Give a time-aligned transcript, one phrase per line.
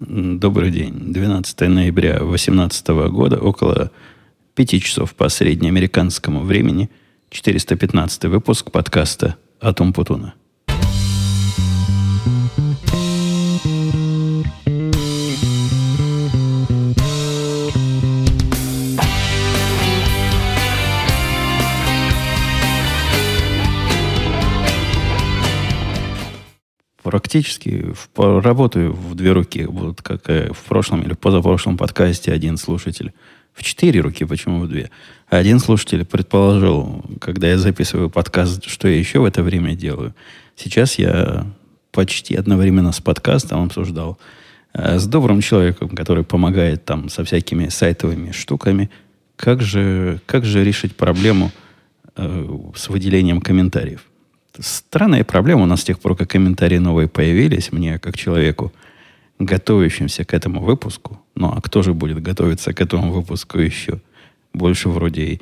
[0.00, 1.12] Добрый день.
[1.12, 3.90] 12 ноября 2018 года, около
[4.54, 6.88] 5 часов по среднеамериканскому времени,
[7.30, 10.34] 415 выпуск подкаста «Атом Путуна».
[27.08, 29.64] Практически в, работаю в две руки.
[29.64, 33.14] Вот как в прошлом или позапрошлом подкасте один слушатель.
[33.54, 34.90] В четыре руки, почему в две?
[35.28, 40.14] Один слушатель предположил, когда я записываю подкаст, что я еще в это время делаю.
[40.54, 41.46] Сейчас я
[41.92, 44.18] почти одновременно с подкастом обсуждал
[44.74, 48.90] э, с добрым человеком, который помогает там со всякими сайтовыми штуками,
[49.36, 51.52] как же, как же решить проблему
[52.16, 54.07] э, с выделением комментариев.
[54.58, 58.72] Странная проблема у нас с тех пор, как комментарии новые появились, мне, как человеку,
[59.38, 64.00] готовящимся к этому выпуску, ну а кто же будет готовиться к этому выпуску еще?
[64.52, 65.38] Больше вроде и,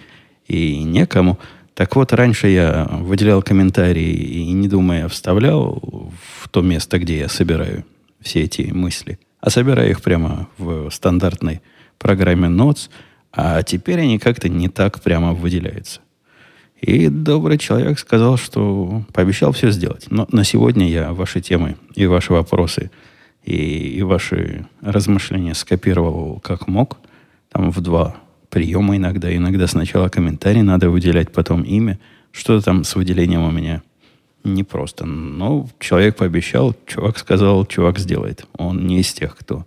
[0.49, 1.39] и некому.
[1.75, 7.29] Так вот, раньше я выделял комментарии и, не думая, вставлял в то место, где я
[7.29, 7.85] собираю
[8.21, 9.19] все эти мысли.
[9.41, 11.61] А собираю их прямо в стандартной
[11.99, 12.89] программе Notes,
[13.33, 16.01] а теперь они как-то не так прямо выделяются.
[16.81, 20.07] И добрый человек сказал, что пообещал все сделать.
[20.11, 22.91] Но на сегодня я ваши темы и ваши вопросы
[23.45, 26.99] и, и ваши размышления скопировал как мог.
[27.51, 28.17] Там в два
[28.51, 29.35] приема иногда.
[29.35, 31.99] Иногда сначала комментарий надо выделять, потом имя.
[32.31, 33.83] Что-то там с выделением у меня
[34.45, 35.07] непросто.
[35.07, 38.47] Но человек пообещал, чувак сказал, чувак сделает.
[38.59, 39.65] Он не из тех, кто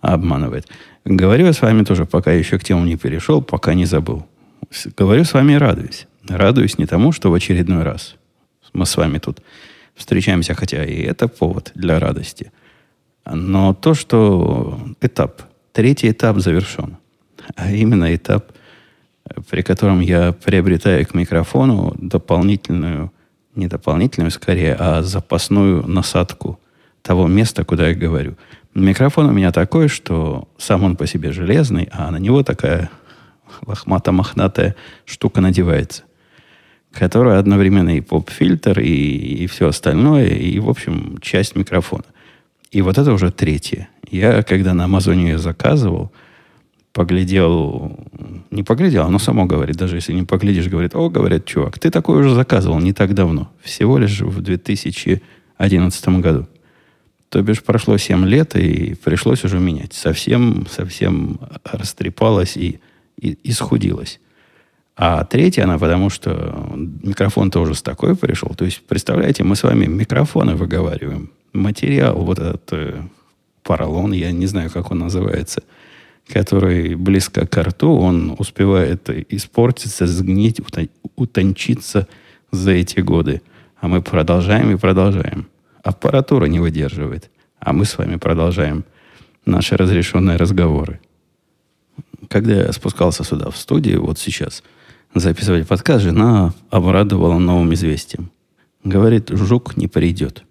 [0.00, 0.66] обманывает.
[1.04, 4.26] Говорю я с вами тоже, пока еще к тему не перешел, пока не забыл.
[4.96, 6.06] Говорю с вами и радуюсь.
[6.28, 8.16] Радуюсь не тому, что в очередной раз
[8.72, 9.42] мы с вами тут
[9.94, 12.52] встречаемся, хотя и это повод для радости.
[13.26, 16.98] Но то, что этап, третий этап завершен.
[17.56, 18.52] А именно этап,
[19.50, 23.12] при котором я приобретаю к микрофону дополнительную,
[23.56, 26.60] не дополнительную скорее, а запасную насадку
[27.02, 28.36] того места, куда я говорю.
[28.74, 32.90] Микрофон у меня такой, что сам он по себе железный, а на него такая
[33.66, 36.04] лохмато-мохнатая штука надевается
[36.92, 42.04] которая одновременно и поп-фильтр, и, и все остальное, и, в общем, часть микрофона.
[42.70, 43.88] И вот это уже третье.
[44.10, 46.12] Я, когда на Амазоне ее заказывал,
[46.92, 47.96] поглядел,
[48.50, 52.20] не поглядел, оно само говорит, даже если не поглядишь, говорит, о, говорят, чувак, ты такой
[52.20, 56.48] уже заказывал не так давно, всего лишь в 2011 году.
[57.28, 59.92] То бишь прошло 7 лет, и пришлось уже менять.
[59.92, 62.80] Совсем, совсем растрепалась и,
[63.20, 64.20] и, и схудилась.
[64.96, 66.68] А третья она, потому что
[67.02, 68.50] микрофон тоже с такой пришел.
[68.50, 71.30] То есть, представляете, мы с вами микрофоны выговариваем.
[71.52, 73.02] Материал, вот этот э,
[73.62, 75.62] поролон, я не знаю, как он называется,
[76.28, 80.60] который близко к рту, он успевает испортиться, сгнить,
[81.16, 82.06] утончиться
[82.52, 83.42] за эти годы.
[83.80, 85.48] А мы продолжаем и продолжаем.
[85.82, 87.30] Аппаратура не выдерживает.
[87.58, 88.84] А мы с вами продолжаем
[89.46, 91.00] наши разрешенные разговоры.
[92.28, 94.62] Когда я спускался сюда, в студию, вот сейчас–
[95.14, 98.30] записывать подкаст, жена обрадовала новым известием.
[98.84, 100.44] Говорит, жук не придет.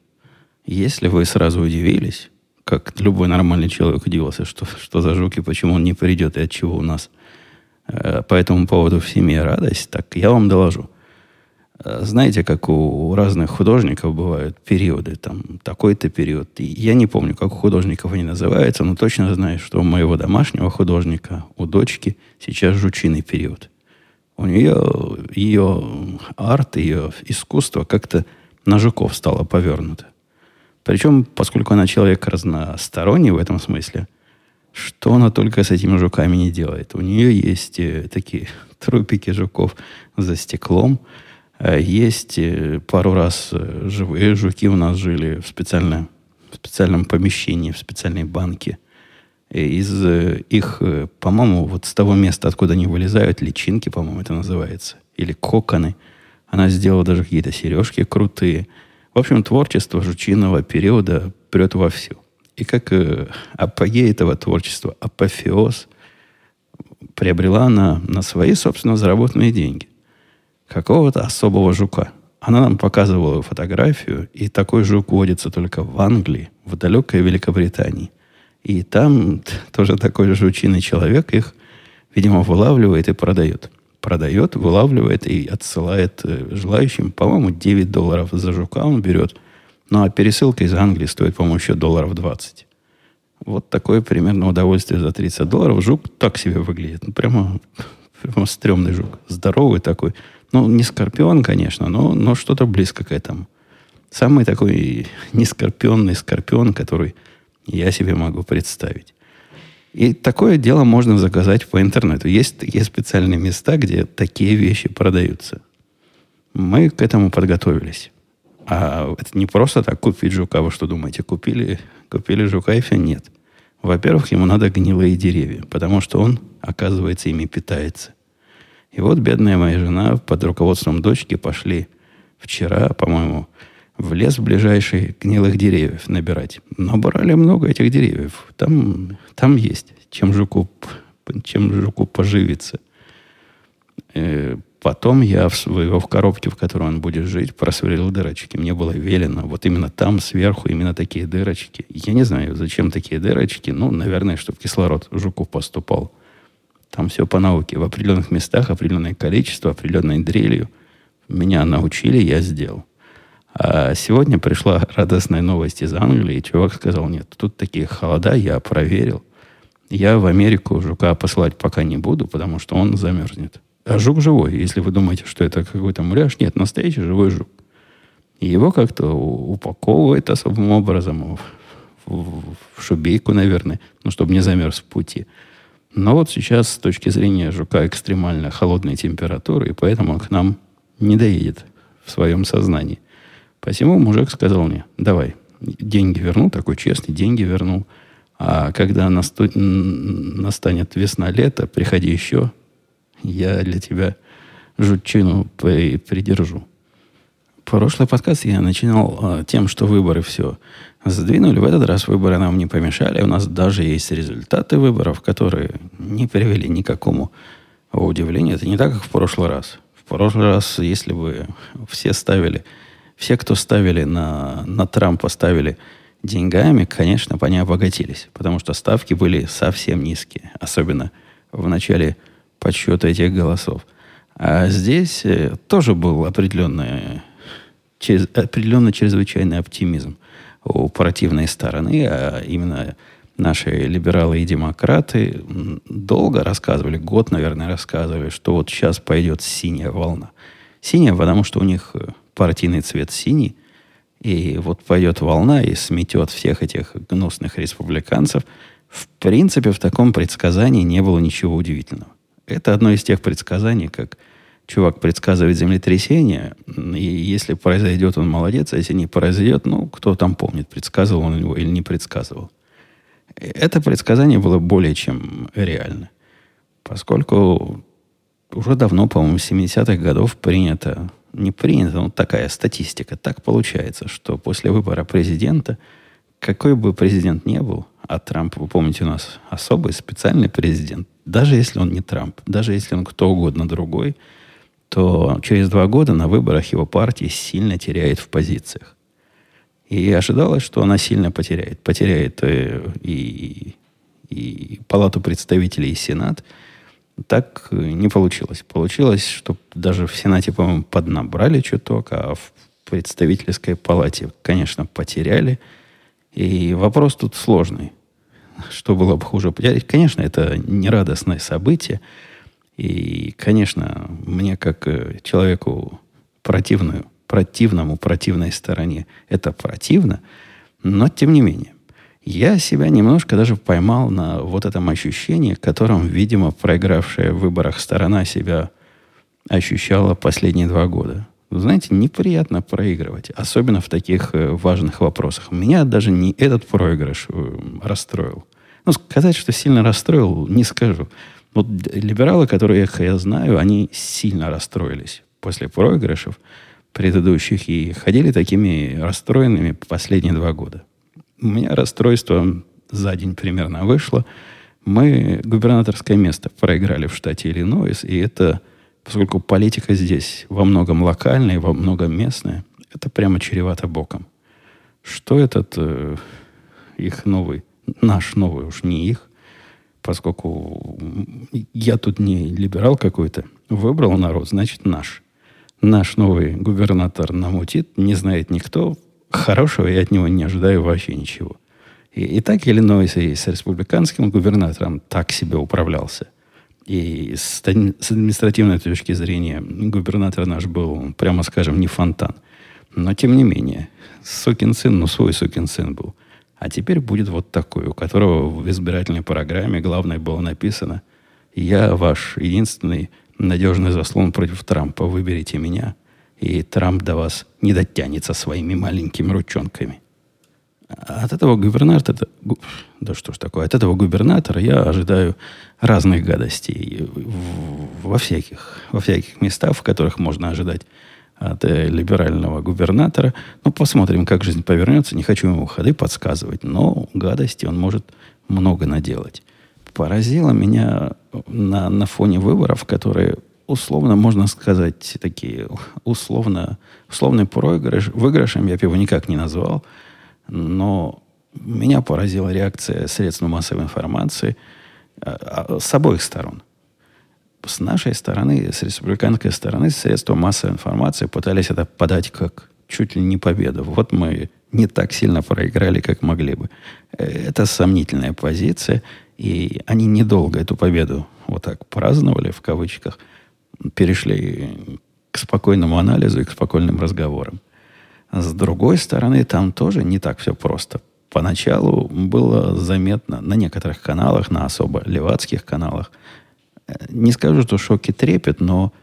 [0.66, 2.29] Если вы сразу удивились,
[2.63, 6.41] как любой нормальный человек удивился, что, что за жук и почему он не придет, и
[6.41, 7.09] от чего у нас
[7.88, 10.90] э, по этому поводу в семье радость, так я вам доложу.
[11.84, 16.50] Э, знаете, как у, разных художников бывают периоды, там такой-то период.
[16.59, 20.17] И я не помню, как у художников они называются, но точно знаю, что у моего
[20.17, 23.69] домашнего художника, у дочки сейчас жучиный период–
[24.40, 25.84] у нее ее
[26.38, 28.25] арт, ее искусство как-то
[28.66, 30.06] на жуков стало повернуто.
[30.85, 34.07] Причем, поскольку она человек разносторонний в этом смысле,
[34.72, 36.96] что она только с этими жуками не делает.
[36.96, 38.47] У нее есть э, такие
[38.79, 39.75] трупики жуков
[40.16, 41.01] за стеклом.
[41.59, 46.08] Э, есть э, пару раз живые жуки у нас жили в, специально,
[46.52, 48.78] в специальном помещении, в специальной банке–
[49.50, 54.22] Э, из э, их, э, по-моему, вот с того места, откуда они вылезают, личинки, по-моему,
[54.22, 55.96] это называется, или коконы.
[56.47, 58.67] Она сделала даже какие-то сережки крутые.
[59.14, 62.17] В общем, творчество жучиного периода прет вовсю.
[62.55, 65.88] И как э, апогей этого творчества, апофеоз,
[67.16, 69.89] приобрела она на свои, собственно, заработанные деньги.
[70.69, 72.11] Какого-то особого жука.
[72.39, 78.11] Она нам показывала фотографию, и такой жук водится только в Англии, в далекой Великобритании.
[78.63, 81.55] И там тоже такой же жучиный человек их,
[82.16, 83.71] видимо, вылавливает и продает.
[83.99, 87.11] Продает, вылавливает и отсылает э, желающим.
[87.11, 89.35] По-моему, 9 долларов за жука он берет.
[89.89, 92.67] Ну, а пересылка из Англии стоит, по-моему, еще долларов 20.
[93.45, 95.83] Вот такое примерно удовольствие за 30 долларов.
[95.83, 97.07] Жук так себе выглядит.
[97.07, 97.59] Ну, прямо,
[98.21, 99.19] прямо стрёмный жук.
[99.27, 100.13] Здоровый такой.
[100.51, 103.47] Ну, не скорпион, конечно, но, но что-то близко к этому.
[104.09, 107.16] Самый такой нескорпионный скорпион, который
[107.66, 109.13] я себе могу представить.
[109.93, 112.28] И такое дело можно заказать по интернету.
[112.28, 115.61] Есть, есть специальные места, где такие вещи продаются.
[116.53, 118.11] Мы к этому подготовились.
[118.67, 120.61] А это не просто так купить жука.
[120.61, 121.79] Вы что думаете, купили,
[122.09, 122.97] купили жука и все?
[122.97, 123.25] Нет.
[123.81, 128.13] Во-первых, ему надо гнилые деревья, потому что он, оказывается, ими питается.
[128.91, 131.88] И вот бедная моя жена под руководством дочки пошли
[132.40, 133.47] вчера, по-моему,
[133.97, 136.62] в лес ближайший гнилых деревьев набирать.
[136.78, 138.46] Набрали много этих деревьев.
[138.56, 140.70] Там, там есть чем жуку,
[141.44, 142.80] чем жуку поживиться.
[144.14, 148.58] Э, потом я в, его в коробке, в которой он будет жить, просверлил дырочки.
[148.58, 151.86] Мне было велено, вот именно там сверху именно такие дырочки.
[151.90, 153.72] Я не знаю, зачем такие дырочки.
[153.72, 156.12] Ну, наверное, чтобы кислород жуку поступал.
[156.91, 157.78] Там все по науке.
[157.78, 160.70] В определенных местах определенное количество, определенной дрелью.
[161.28, 162.86] Меня научили, я сделал.
[163.53, 168.59] А сегодня пришла радостная новость из Англии, и чувак сказал, нет, тут такие холода, я
[168.59, 169.24] проверил.
[169.90, 173.59] Я в Америку жука посылать пока не буду, потому что он замерзнет.
[173.86, 174.56] А жук живой.
[174.56, 177.50] Если вы думаете, что это какой-то муляж, нет, настоящий живой жук.
[178.40, 181.41] И его как-то упаковывает особым образом в,
[182.06, 185.26] в, в шубейку, наверное, ну, чтобы не замерз в пути.
[185.94, 190.58] Но вот сейчас с точки зрения жука экстремально холодные температуры, и поэтому он к нам
[191.00, 191.66] не доедет
[192.06, 193.00] в своем сознании.
[193.59, 197.86] Посему мужик сказал мне, давай, деньги верну, такой честный, деньги верну.
[198.38, 199.50] А когда насту...
[199.56, 202.52] настанет весна-лето, приходи еще,
[203.22, 204.16] я для тебя
[204.78, 205.97] жутчину при...
[205.97, 206.66] придержу.
[207.69, 210.57] Прошлый подкаст я начинал а, тем, что выборы все
[211.05, 211.59] сдвинули.
[211.59, 213.21] В этот раз выборы нам не помешали.
[213.21, 217.31] У нас даже есть результаты выборов, которые не привели ни к какому
[217.91, 218.55] удивлению.
[218.55, 219.77] Это не так, как в прошлый раз.
[219.93, 221.45] В прошлый раз, если бы
[221.87, 222.66] все ставили
[223.16, 225.77] все, кто ставили на, на Трампа, ставили
[226.23, 231.11] деньгами, конечно, по ней обогатились, потому что ставки были совсем низкие, особенно
[231.51, 232.17] в начале
[232.59, 233.85] подсчета этих голосов.
[234.35, 237.21] А здесь э, тоже был определенный,
[237.99, 240.17] через, определенный чрезвычайный оптимизм
[240.63, 242.96] у противной стороны, а именно
[243.37, 245.41] наши либералы и демократы
[245.87, 250.31] долго рассказывали, год, наверное, рассказывали, что вот сейчас пойдет синяя волна.
[250.81, 253.55] Синяя, потому что у них э, партийный цвет синий,
[254.22, 258.43] и вот пойдет волна и сметет всех этих гнусных республиканцев,
[258.88, 262.12] в принципе, в таком предсказании не было ничего удивительного.
[262.48, 264.17] Это одно из тех предсказаний, как
[264.69, 270.36] чувак предсказывает землетрясение, и если произойдет, он молодец, а если не произойдет, ну, кто там
[270.36, 272.51] помнит, предсказывал он его или не предсказывал.
[273.36, 276.10] Это предсказание было более чем реально,
[276.83, 277.83] поскольку
[278.53, 283.15] уже давно, по-моему, с 70-х годов принято не принято, но такая статистика.
[283.15, 285.77] Так получается, что после выбора президента,
[286.39, 291.55] какой бы президент ни был, а Трамп, вы помните, у нас особый специальный президент, даже
[291.55, 294.15] если он не Трамп, даже если он кто угодно другой,
[294.89, 298.96] то через два года на выборах его партия сильно теряет в позициях.
[299.88, 301.80] И ожидалось, что она сильно потеряет.
[301.80, 303.75] Потеряет э, и,
[304.30, 306.43] и Палату представителей, и Сенат–
[307.27, 308.63] так э, не получилось.
[308.67, 312.51] Получилось, что даже в Сенате, по-моему, поднабрали чуток, а в
[312.89, 315.60] представительской палате, конечно, потеряли.
[316.34, 317.91] И вопрос тут сложный.
[318.69, 319.86] Что было бы хуже потерять?
[319.88, 322.01] Конечно, это нерадостное событие.
[322.79, 326.00] И, конечно, мне как э, человеку
[326.43, 330.21] противную, противному, противной стороне это противно.
[330.81, 331.74] Но, тем не менее,
[332.24, 338.24] я себя немножко даже поймал на вот этом ощущении, которым, видимо, проигравшая в выборах сторона
[338.24, 338.69] себя
[339.50, 341.27] ощущала последние два года.
[341.51, 345.51] Знаете, неприятно проигрывать, особенно в таких э, важных вопросах.
[345.51, 348.45] Меня даже не этот проигрыш э, расстроил.
[348.86, 351.09] Ну, сказать, что сильно расстроил, не скажу.
[351.53, 356.39] Вот либералы, которых я знаю, они сильно расстроились после проигрышев
[356.94, 360.84] предыдущих и ходили такими расстроенными последние два года.
[361.41, 364.25] У меня расстройство за день примерно вышло.
[364.86, 368.62] Мы губернаторское место проиграли в штате Иллинойс, и это,
[369.03, 374.25] поскольку политика здесь во многом локальная, во многом местная, это прямо чревато боком.
[375.03, 376.18] Что этот э,
[376.98, 377.63] их новый,
[378.01, 379.28] наш новый, уж не их,
[380.01, 380.98] поскольку
[381.74, 385.24] я тут не либерал какой-то, выбрал народ, значит наш.
[385.82, 388.98] Наш новый губернатор намутит, не знает никто,
[389.29, 391.58] хорошего я от него не ожидаю вообще ничего.
[392.12, 396.27] И, и так Иллинойс и с республиканским губернатором так себе управлялся.
[396.86, 402.36] И с, с административной точки зрения губернатор наш был, прямо скажем, не фонтан.
[402.96, 403.89] Но тем не менее,
[404.24, 406.15] сукин сын, ну свой сукин сын был.
[406.59, 411.01] А теперь будет вот такой, у которого в избирательной программе главное было написано
[411.55, 415.95] «Я ваш единственный надежный заслон против Трампа, выберите меня,
[416.37, 420.01] и Трамп до вас не дотянется своими маленькими ручонками».
[420.89, 422.17] От этого губернатора,
[422.99, 425.37] да что ж такое, от этого губернатора я ожидаю
[425.79, 427.07] разных гадостей
[428.03, 430.81] во всяких, во всяких местах, в которых можно ожидать
[431.39, 433.34] от э, либерального губернатора.
[433.63, 435.15] Ну, посмотрим, как жизнь повернется.
[435.15, 438.05] Не хочу ему ходы подсказывать, но гадости он может
[438.50, 439.41] много наделать.
[439.93, 441.13] Поразило меня
[441.48, 445.67] на, на фоне выборов, которые условно, можно сказать, такие
[446.03, 446.77] условно,
[447.10, 448.10] условный проигрыш.
[448.10, 449.84] Выигрышем я бы его никак не назвал,
[450.48, 454.58] но меня поразила реакция средств массовой информации
[455.22, 455.38] а,
[455.69, 456.63] а, с обоих сторон
[457.69, 463.21] с нашей стороны, с республиканской стороны, средства массовой информации пытались это подать как чуть ли
[463.21, 463.83] не победу.
[463.83, 466.69] Вот мы не так сильно проиграли, как могли бы.
[467.11, 469.01] Это сомнительная позиция,
[469.38, 473.19] и они недолго эту победу вот так праздновали, в кавычках,
[473.93, 474.99] перешли
[475.31, 477.59] к спокойному анализу и к спокойным разговорам.
[478.31, 481.01] С другой стороны, там тоже не так все просто.
[481.29, 486.11] Поначалу было заметно на некоторых каналах, на особо левацких каналах,
[487.10, 488.93] не скажу, что шок и трепет, но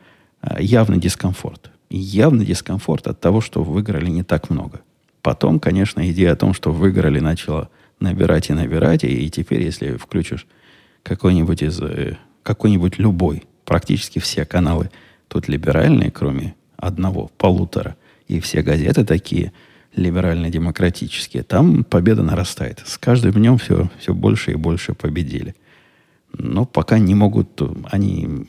[0.43, 1.71] э, явный дискомфорт.
[1.91, 4.81] Явный дискомфорт от того, что выиграли не так много.
[5.23, 7.69] Потом, конечно, идея о том, что выиграли, начала
[8.01, 10.47] набирать и набирать, и, теперь, если включишь
[11.03, 14.91] какой-нибудь из э, какой-нибудь любой, практически все каналы
[15.29, 17.97] тут либеральные, кроме одного, полутора,
[18.29, 19.53] и все газеты такие
[19.95, 22.83] либерально-демократические, там победа нарастает.
[22.85, 25.55] С каждым днем все, все больше и больше победили–
[26.33, 28.47] но пока не могут они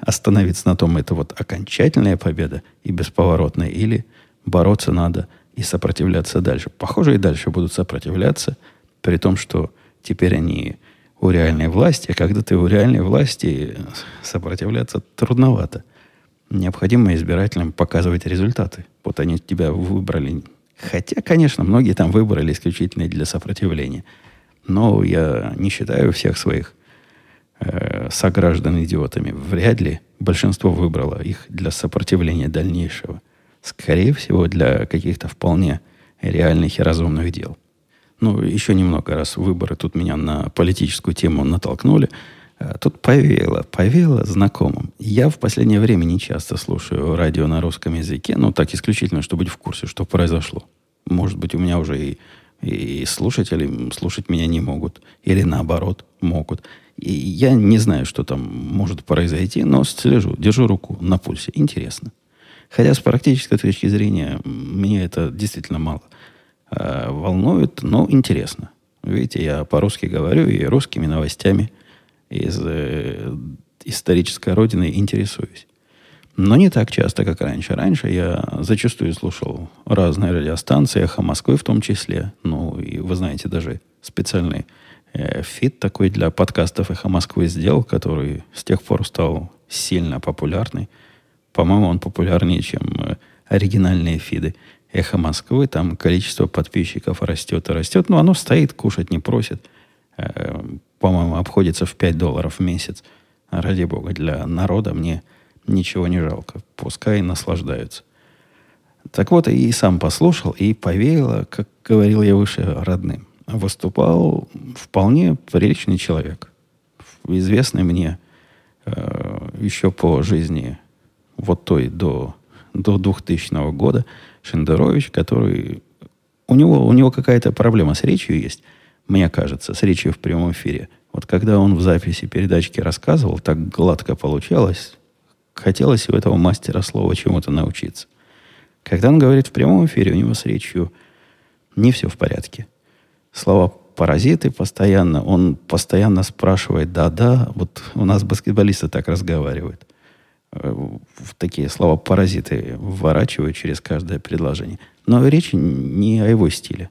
[0.00, 4.04] остановиться на том, это вот окончательная победа и бесповоротная, или
[4.46, 6.70] бороться надо и сопротивляться дальше.
[6.70, 8.56] Похоже, и дальше будут сопротивляться,
[9.00, 9.72] при том, что
[10.02, 10.76] теперь они
[11.20, 13.76] у реальной власти, а когда ты у реальной власти,
[14.22, 15.84] сопротивляться трудновато.
[16.50, 18.84] Необходимо избирателям показывать результаты.
[19.02, 20.44] Вот они тебя выбрали.
[20.76, 24.04] Хотя, конечно, многие там выбрали исключительно для сопротивления.
[24.66, 26.74] Но я не считаю всех своих
[27.60, 29.32] э, сограждан идиотами.
[29.32, 33.20] Вряд ли большинство выбрало их для сопротивления дальнейшего.
[33.62, 35.80] Скорее всего, для каких-то вполне
[36.20, 37.56] реальных и разумных дел.
[38.20, 42.08] Ну, еще немного раз выборы тут меня на политическую тему натолкнули.
[42.58, 44.92] Э, тут повеяло, повеяло знакомым.
[44.98, 49.44] Я в последнее время не часто слушаю радио на русском языке, ну, так исключительно, чтобы
[49.44, 50.64] быть в курсе, что произошло.
[51.06, 52.18] Может быть, у меня уже и,
[52.64, 55.02] и слушатели слушать меня не могут.
[55.22, 56.62] Или наоборот, могут.
[56.96, 61.50] И я не знаю, что там может произойти, но слежу, держу руку на пульсе.
[61.54, 62.12] Интересно.
[62.70, 66.02] Хотя с практической точки зрения мне это действительно мало
[66.70, 68.70] э, волнует, но интересно.
[69.02, 71.72] Видите, я по-русски говорю и русскими новостями
[72.30, 73.36] из э,
[73.84, 75.66] исторической родины интересуюсь.
[76.36, 77.74] Но не так часто, как раньше.
[77.74, 82.32] Раньше я зачастую слушал разные радиостанции, эхо Москвы в том числе.
[82.42, 84.64] Ну, и вы знаете, даже специальные
[85.14, 90.88] Э, фит такой для подкастов «Эхо Москвы» сделал, который с тех пор стал сильно популярный.
[91.52, 94.56] По-моему, он популярнее, чем э, оригинальные фиды
[94.92, 95.68] «Эхо Москвы».
[95.68, 98.08] Там количество подписчиков растет и растет.
[98.08, 99.64] Но оно стоит, кушать не просит.
[100.16, 100.60] Э,
[100.98, 103.04] по-моему, обходится в 5 долларов в месяц.
[103.50, 105.22] Ради бога, для народа мне
[105.66, 106.60] ничего не жалко.
[106.76, 108.02] Пускай наслаждаются.
[109.10, 115.98] Так вот, и сам послушал, и повеяло, как говорил я выше, родным выступал вполне приличный
[115.98, 116.50] человек.
[117.26, 118.18] Известный мне
[118.86, 120.78] э, еще по жизни
[121.36, 122.34] вот той до,
[122.72, 124.04] до 2000 года
[124.42, 125.82] Шендерович, который...
[126.46, 128.62] У него, у него какая-то проблема с речью есть,
[129.08, 130.88] мне кажется, с речью в прямом эфире.
[131.12, 134.98] Вот когда он в записи передачки рассказывал, так гладко получалось,
[135.54, 138.06] хотелось у этого мастера слова чему-то научиться.
[138.82, 140.92] Когда он говорит в прямом эфире, у него с речью
[141.76, 142.66] не все в порядке
[143.34, 145.22] слова паразиты постоянно.
[145.22, 149.86] Он постоянно спрашивает, да-да, вот у нас баскетболисты так разговаривают.
[150.52, 154.78] Э, в такие слова паразиты вворачивают через каждое предложение.
[155.06, 156.88] Но речь не о его стиле.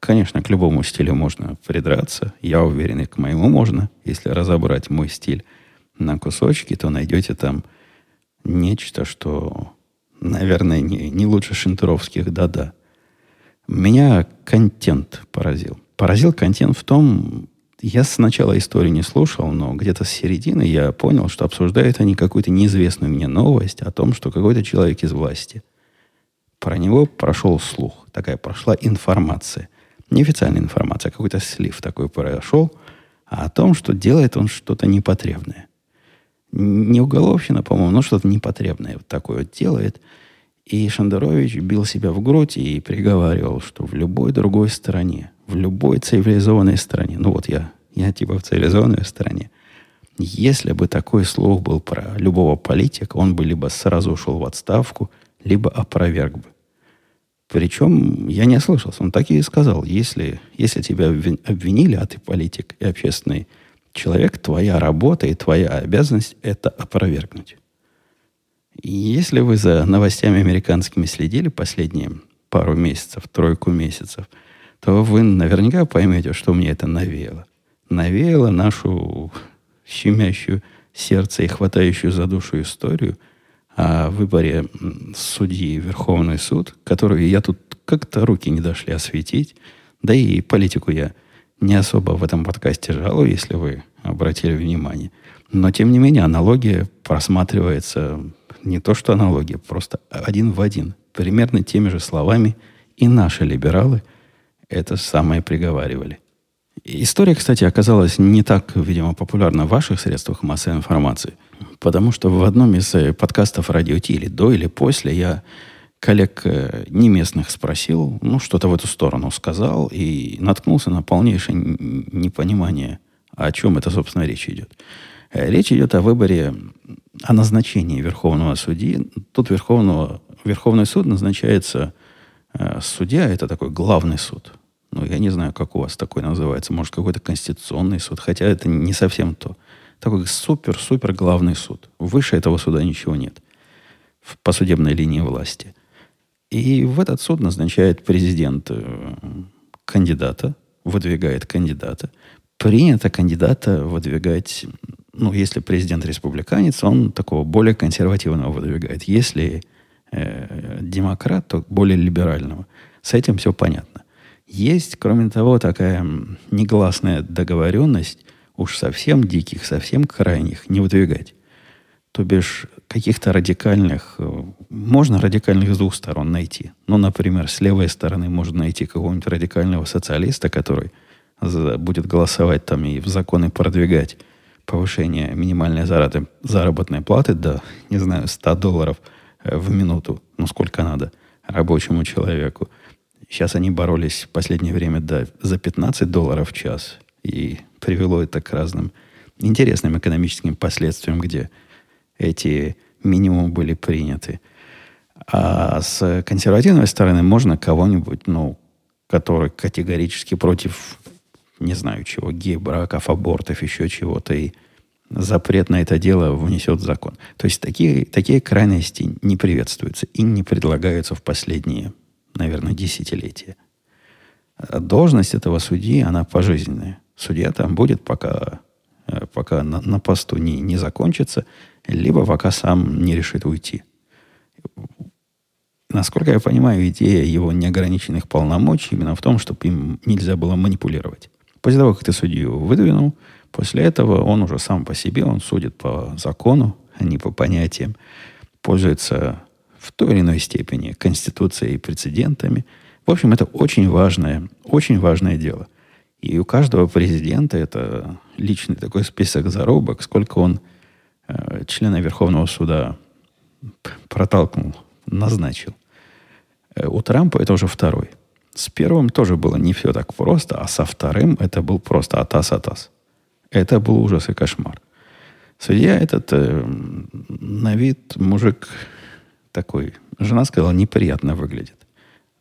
[0.00, 2.34] Конечно, к любому стилю можно придраться.
[2.42, 3.88] Я уверен, и к моему можно.
[4.04, 5.44] Если разобрать мой стиль
[5.98, 7.64] на кусочки, то найдете там
[8.44, 9.72] нечто, что,
[10.20, 12.72] наверное, не, не лучше шинтеровских «да-да».
[13.66, 15.78] Меня контент поразил.
[15.96, 17.48] поразил контент в том,
[17.80, 22.50] я сначала истории не слушал, но где-то с середины я понял, что обсуждают они какую-то
[22.50, 25.62] неизвестную мне новость о том, что какой-то человек из власти.
[26.58, 28.06] Про него прошел слух.
[28.10, 29.68] Такая прошла информация.
[30.10, 32.72] Неофициальная информация, а какой-то слив такой прошел,
[33.26, 35.66] о том, что делает он что-то непотребное.
[36.56, 40.00] Не уголовщина, по-моему, но что-то непотребное вот такое вот делает.
[40.64, 45.98] И Шандерович бил себя в грудь и приговаривал, что в любой другой стране, в любой
[45.98, 49.50] цивилизованной стране, ну вот я, я типа в цивилизованной стране,
[50.16, 55.10] если бы такой слух был про любого политика, он бы либо сразу ушел в отставку,
[55.42, 56.44] либо опроверг бы.
[57.48, 59.02] Причем я не ослышался.
[59.02, 59.84] Он так и сказал.
[59.84, 63.46] Если, если тебя обвинили, а ты политик и общественный
[63.94, 67.56] человек, твоя работа и твоя обязанность– это опровергнуть.
[68.82, 72.10] И если вы за новостями американскими следили последние
[72.50, 74.28] пару месяцев, тройку месяцев,
[74.80, 77.46] то вы наверняка поймете, что мне это навеяло.
[77.88, 79.32] Навеяло нашу
[79.86, 83.16] щемящую сердце и хватающую за душу историю
[83.76, 84.66] о выборе
[85.14, 89.56] судьи Верховный суд, которую я тут как-то руки не дошли осветить.
[90.02, 91.12] Да и политику я
[91.60, 95.10] не особо в этом подкасте жалую, если вы обратили внимание.
[95.52, 98.20] Но, тем не менее, аналогия просматривается
[98.62, 100.94] не то что аналогия, просто один в один.
[101.12, 102.56] Примерно теми же словами
[102.96, 104.02] и наши либералы
[104.68, 106.18] это самое приговаривали.
[106.82, 111.34] История, кстати, оказалась не так, видимо, популярна в ваших средствах массовой информации,
[111.78, 115.42] потому что в одном из э, подкастов «Радио Ти» или до, или после я
[116.04, 121.56] коллег э, не местных спросил, ну, что-то в эту сторону сказал, и наткнулся на полнейшее
[121.56, 122.98] непонимание,
[123.34, 124.70] о чем это, собственно, речь идет.
[125.32, 126.54] Э, речь идет о выборе,
[127.22, 129.10] о назначении Верховного судьи.
[129.32, 131.94] Тут Верховного, Верховный суд назначается
[132.52, 134.52] э, судья, это такой главный суд.
[134.90, 136.74] Ну, я не знаю, как у вас такой называется.
[136.74, 138.20] Может, какой-то конституционный суд.
[138.20, 139.56] Хотя это не совсем то.
[140.00, 141.88] Такой супер-супер главный суд.
[141.98, 143.38] Выше этого суда ничего нет.
[144.42, 145.74] По судебной линии власти.
[146.54, 149.14] И в этот суд назначает президент э,
[149.84, 152.10] кандидата, выдвигает кандидата.
[152.58, 154.64] Принято кандидата выдвигать
[155.12, 159.02] ну, если президент республиканец, он такого более консервативного выдвигает.
[159.02, 159.62] Если
[160.12, 162.66] э, демократ, то более либерального.
[163.02, 164.04] С этим все понятно.
[164.46, 166.06] Есть, кроме того, такая
[166.52, 168.24] негласная договоренность
[168.56, 171.34] уж совсем диких, совсем крайних не выдвигать.
[172.14, 176.70] То бишь каких-то радикальных, э, можно радикальных с двух сторон найти.
[176.86, 180.92] Ну, например, с левой стороны можно найти какого-нибудь радикального социалиста, который
[181.40, 184.16] будет голосовать там и в законы продвигать
[184.64, 185.86] повышение минимальной
[186.42, 188.96] заработной платы до, не знаю, 100 долларов
[189.42, 191.10] э, в минуту, ну сколько надо
[191.44, 192.68] рабочему человеку.
[193.28, 196.98] Сейчас они боролись в последнее время до, за 15 долларов в час.
[197.24, 198.92] И привело это к разным
[199.38, 201.50] интересным экономическим последствиям, где
[202.18, 204.40] эти минимумы были приняты.
[205.26, 208.58] А с консервативной стороны можно кого-нибудь, ну,
[209.06, 210.98] который категорически против
[211.60, 214.52] не знаю чего, гей-браков, абортов, еще чего-то, и
[215.10, 217.14] запрет на это дело внесет закон.
[217.36, 221.92] То есть такие, такие крайности не приветствуются и не предлагаются в последние,
[222.34, 223.56] наверное, десятилетия.
[224.58, 227.00] Должность этого судьи, она пожизненная.
[227.16, 228.60] Судья там будет, пока,
[229.32, 231.44] пока на, на посту не, не закончится,
[231.86, 233.82] либо пока сам не решит уйти.
[235.90, 241.30] Насколько я понимаю, идея его неограниченных полномочий именно в том, чтобы им нельзя было манипулировать.
[241.60, 243.14] После того, как ты судью выдвинул,
[243.52, 247.94] после этого он уже сам по себе, он судит по закону, а не по понятиям,
[248.60, 249.40] пользуется
[249.78, 252.64] в той или иной степени Конституцией и прецедентами.
[253.06, 255.68] В общем, это очень важное, очень важное дело.
[256.20, 260.60] И у каждого президента это личный такой список заробок, сколько он
[261.28, 262.96] э, члена Верховного суда
[264.08, 264.74] протолкнул,
[265.06, 265.74] назначил.
[266.74, 268.10] Э, у Трампа это уже второй–
[268.54, 272.90] с первым тоже было не все так просто, а со вторым это был просто атас-атас.
[273.50, 274.80] Это был ужас и кошмар.
[275.58, 276.64] Судья этот э,
[277.28, 278.68] на вид мужик
[279.50, 281.83] такой, жена сказала, неприятно выглядит.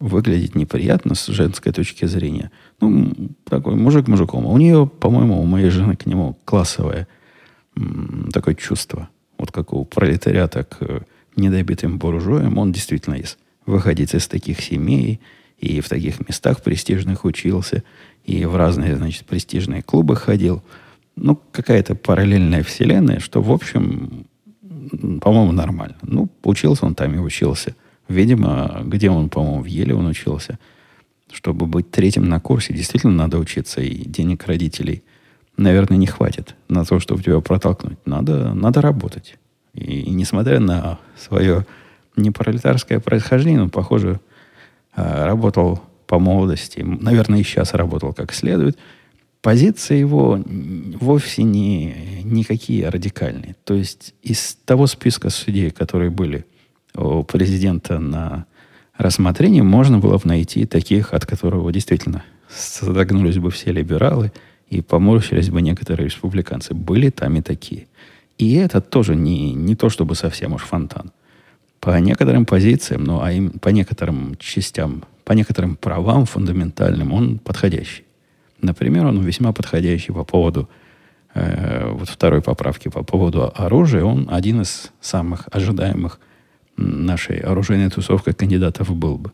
[0.03, 2.51] Выглядит неприятно с женской точки зрения.
[2.81, 3.13] Ну,
[3.45, 4.45] такой мужик мужиком.
[4.45, 7.07] У нее, по-моему, у моей жены к нему классовое
[8.31, 9.09] такое чувство.
[9.37, 11.01] Вот как у пролетариата к э,
[11.35, 12.57] недобитым буржуям.
[12.57, 15.19] Он действительно есть выходить из таких семей–
[15.63, 17.83] и в таких местах престижных учился,
[18.25, 20.61] и в разные, значит, престижные клубы ходил.
[21.15, 24.25] Ну, какая-то параллельная вселенная, что, в общем,
[25.21, 25.95] по-моему, нормально.
[26.01, 27.75] Ну, учился он там и учился.
[28.13, 30.59] Видимо, где он, по-моему, в Еле он учился.
[31.31, 35.03] Чтобы быть третьим на курсе, действительно надо учиться, и денег родителей,
[35.57, 37.97] наверное, не хватит на то, чтобы тебя протолкнуть.
[38.05, 39.37] Надо, надо работать.
[39.73, 41.65] И, и несмотря на свое
[42.15, 44.19] непролетарское происхождение, он, похоже,
[44.95, 48.77] а, работал по молодости, наверное, и сейчас работал как следует,
[49.41, 50.39] позиции его
[50.99, 53.55] вовсе не никакие радикальные.
[53.63, 56.45] То есть из того списка судей, которые были
[56.95, 58.45] у президента на
[58.97, 64.31] рассмотрении, можно было бы найти таких, от которого действительно содрогнулись бы все либералы
[64.69, 66.73] и поморщились бы некоторые республиканцы.
[66.73, 67.87] Были там и такие.
[68.37, 71.11] И это тоже не, не то, чтобы совсем уж фонтан.
[71.79, 78.03] По некоторым позициям, ну, а им, по некоторым частям, по некоторым правам фундаментальным он подходящий.
[78.61, 80.69] Например, он весьма подходящий по поводу
[81.33, 84.03] э, вот второй поправки по поводу оружия.
[84.03, 86.19] Он один из самых ожидаемых
[86.77, 89.31] нашей оружейной тусовкой кандидатов был бы.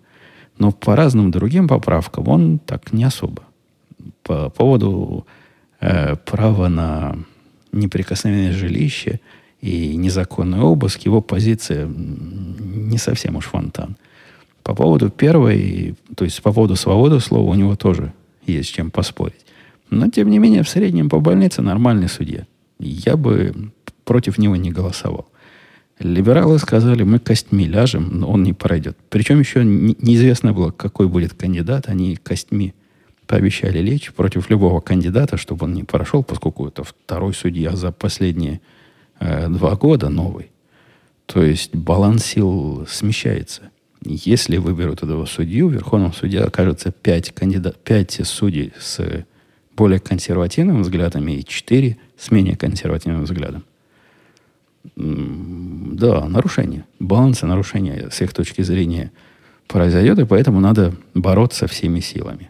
[0.57, 3.43] Но по разным другим поправкам он так не особо.
[4.23, 5.25] По поводу
[5.79, 7.17] э, права на
[7.71, 9.19] неприкосновенное жилище
[9.61, 13.95] и незаконный обыск, его позиция не совсем уж фонтан.
[14.63, 18.13] По поводу первой, то есть по поводу свободы слова, у него тоже
[18.45, 19.45] есть чем поспорить.
[19.89, 22.45] Но, тем не менее, в среднем по больнице нормальный судья.
[22.79, 23.71] Я бы
[24.03, 25.27] против него не голосовал.
[25.99, 28.97] Либералы сказали, мы костьми ляжем, но он не пройдет.
[29.09, 31.89] Причем еще неизвестно было, какой будет кандидат.
[31.89, 32.73] Они костьми
[33.27, 38.61] пообещали лечь против любого кандидата, чтобы он не прошел, поскольку это второй судья за последние
[39.19, 40.51] э, два года новый.
[41.25, 43.69] То есть баланс сил смещается.
[44.01, 49.25] Если выберут этого судью, в Верховном суде окажется пять, кандидат, пять судей с
[49.75, 53.65] более консервативным взглядами и четыре с менее консервативным взглядом.
[54.95, 56.85] Да, нарушение.
[56.99, 59.11] Баланса нарушения с их точки зрения
[59.67, 62.49] произойдет, и поэтому надо бороться всеми силами.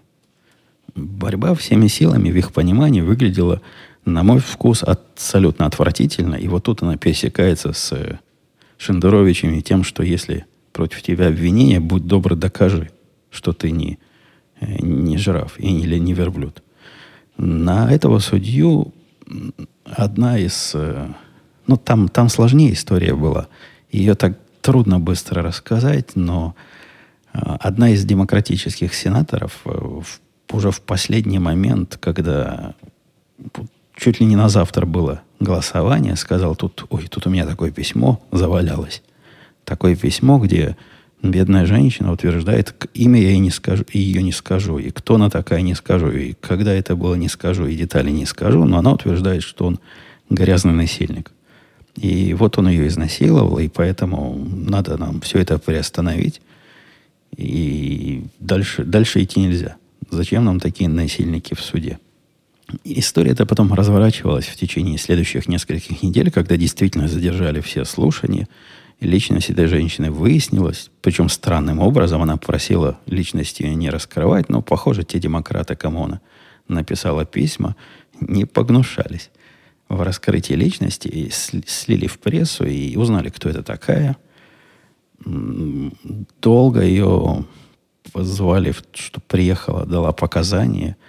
[0.95, 3.61] Борьба всеми силами в их понимании выглядела,
[4.05, 6.35] на мой вкус, абсолютно отвратительно.
[6.35, 8.19] И вот тут она пересекается с
[8.77, 12.89] Шендеровичем и тем, что если против тебя обвинение, будь добр, докажи,
[13.29, 13.99] что ты не,
[14.61, 16.63] э, не жираф и не, не верблюд.
[17.37, 18.93] На этого судью
[19.85, 20.75] одна из...
[21.69, 23.47] Э, ну, там, там сложнее история была.
[23.91, 26.55] Ее так трудно быстро рассказать, но
[27.33, 30.03] э, одна из демократических сенаторов в,
[30.51, 32.73] уже в последний момент, когда
[33.95, 38.19] чуть ли не на завтра было голосование, сказал, тут, ой, тут у меня такое письмо
[38.31, 39.01] завалялось
[39.69, 40.75] такое письмо, где
[41.21, 45.61] бедная женщина утверждает, имя я ей не скажу, ее не скажу, и кто она такая
[45.61, 49.43] не скажу, и когда это было не скажу, и детали не скажу, но она утверждает,
[49.43, 49.79] что он
[50.29, 51.31] грязный насильник.
[51.99, 56.41] И вот он ее изнасиловал, и поэтому надо нам все это приостановить.
[57.35, 59.75] И дальше, дальше идти нельзя.
[60.09, 61.99] Зачем нам такие насильники в суде?
[62.83, 68.47] История эта потом разворачивалась в течение следующих нескольких недель, когда действительно задержали все слушания–
[68.99, 75.03] личность этой женщины выяснилась, причем странным образом она просила личность ее не раскрывать, но, похоже,
[75.03, 76.21] те демократы, кому она
[76.67, 77.75] написала письма,
[78.19, 79.29] не погнушались
[79.89, 84.15] в раскрытии личности и слили в прессу и узнали, кто это такая.
[85.25, 87.45] Долго ее
[88.13, 90.95] позвали, что приехала, дала показания–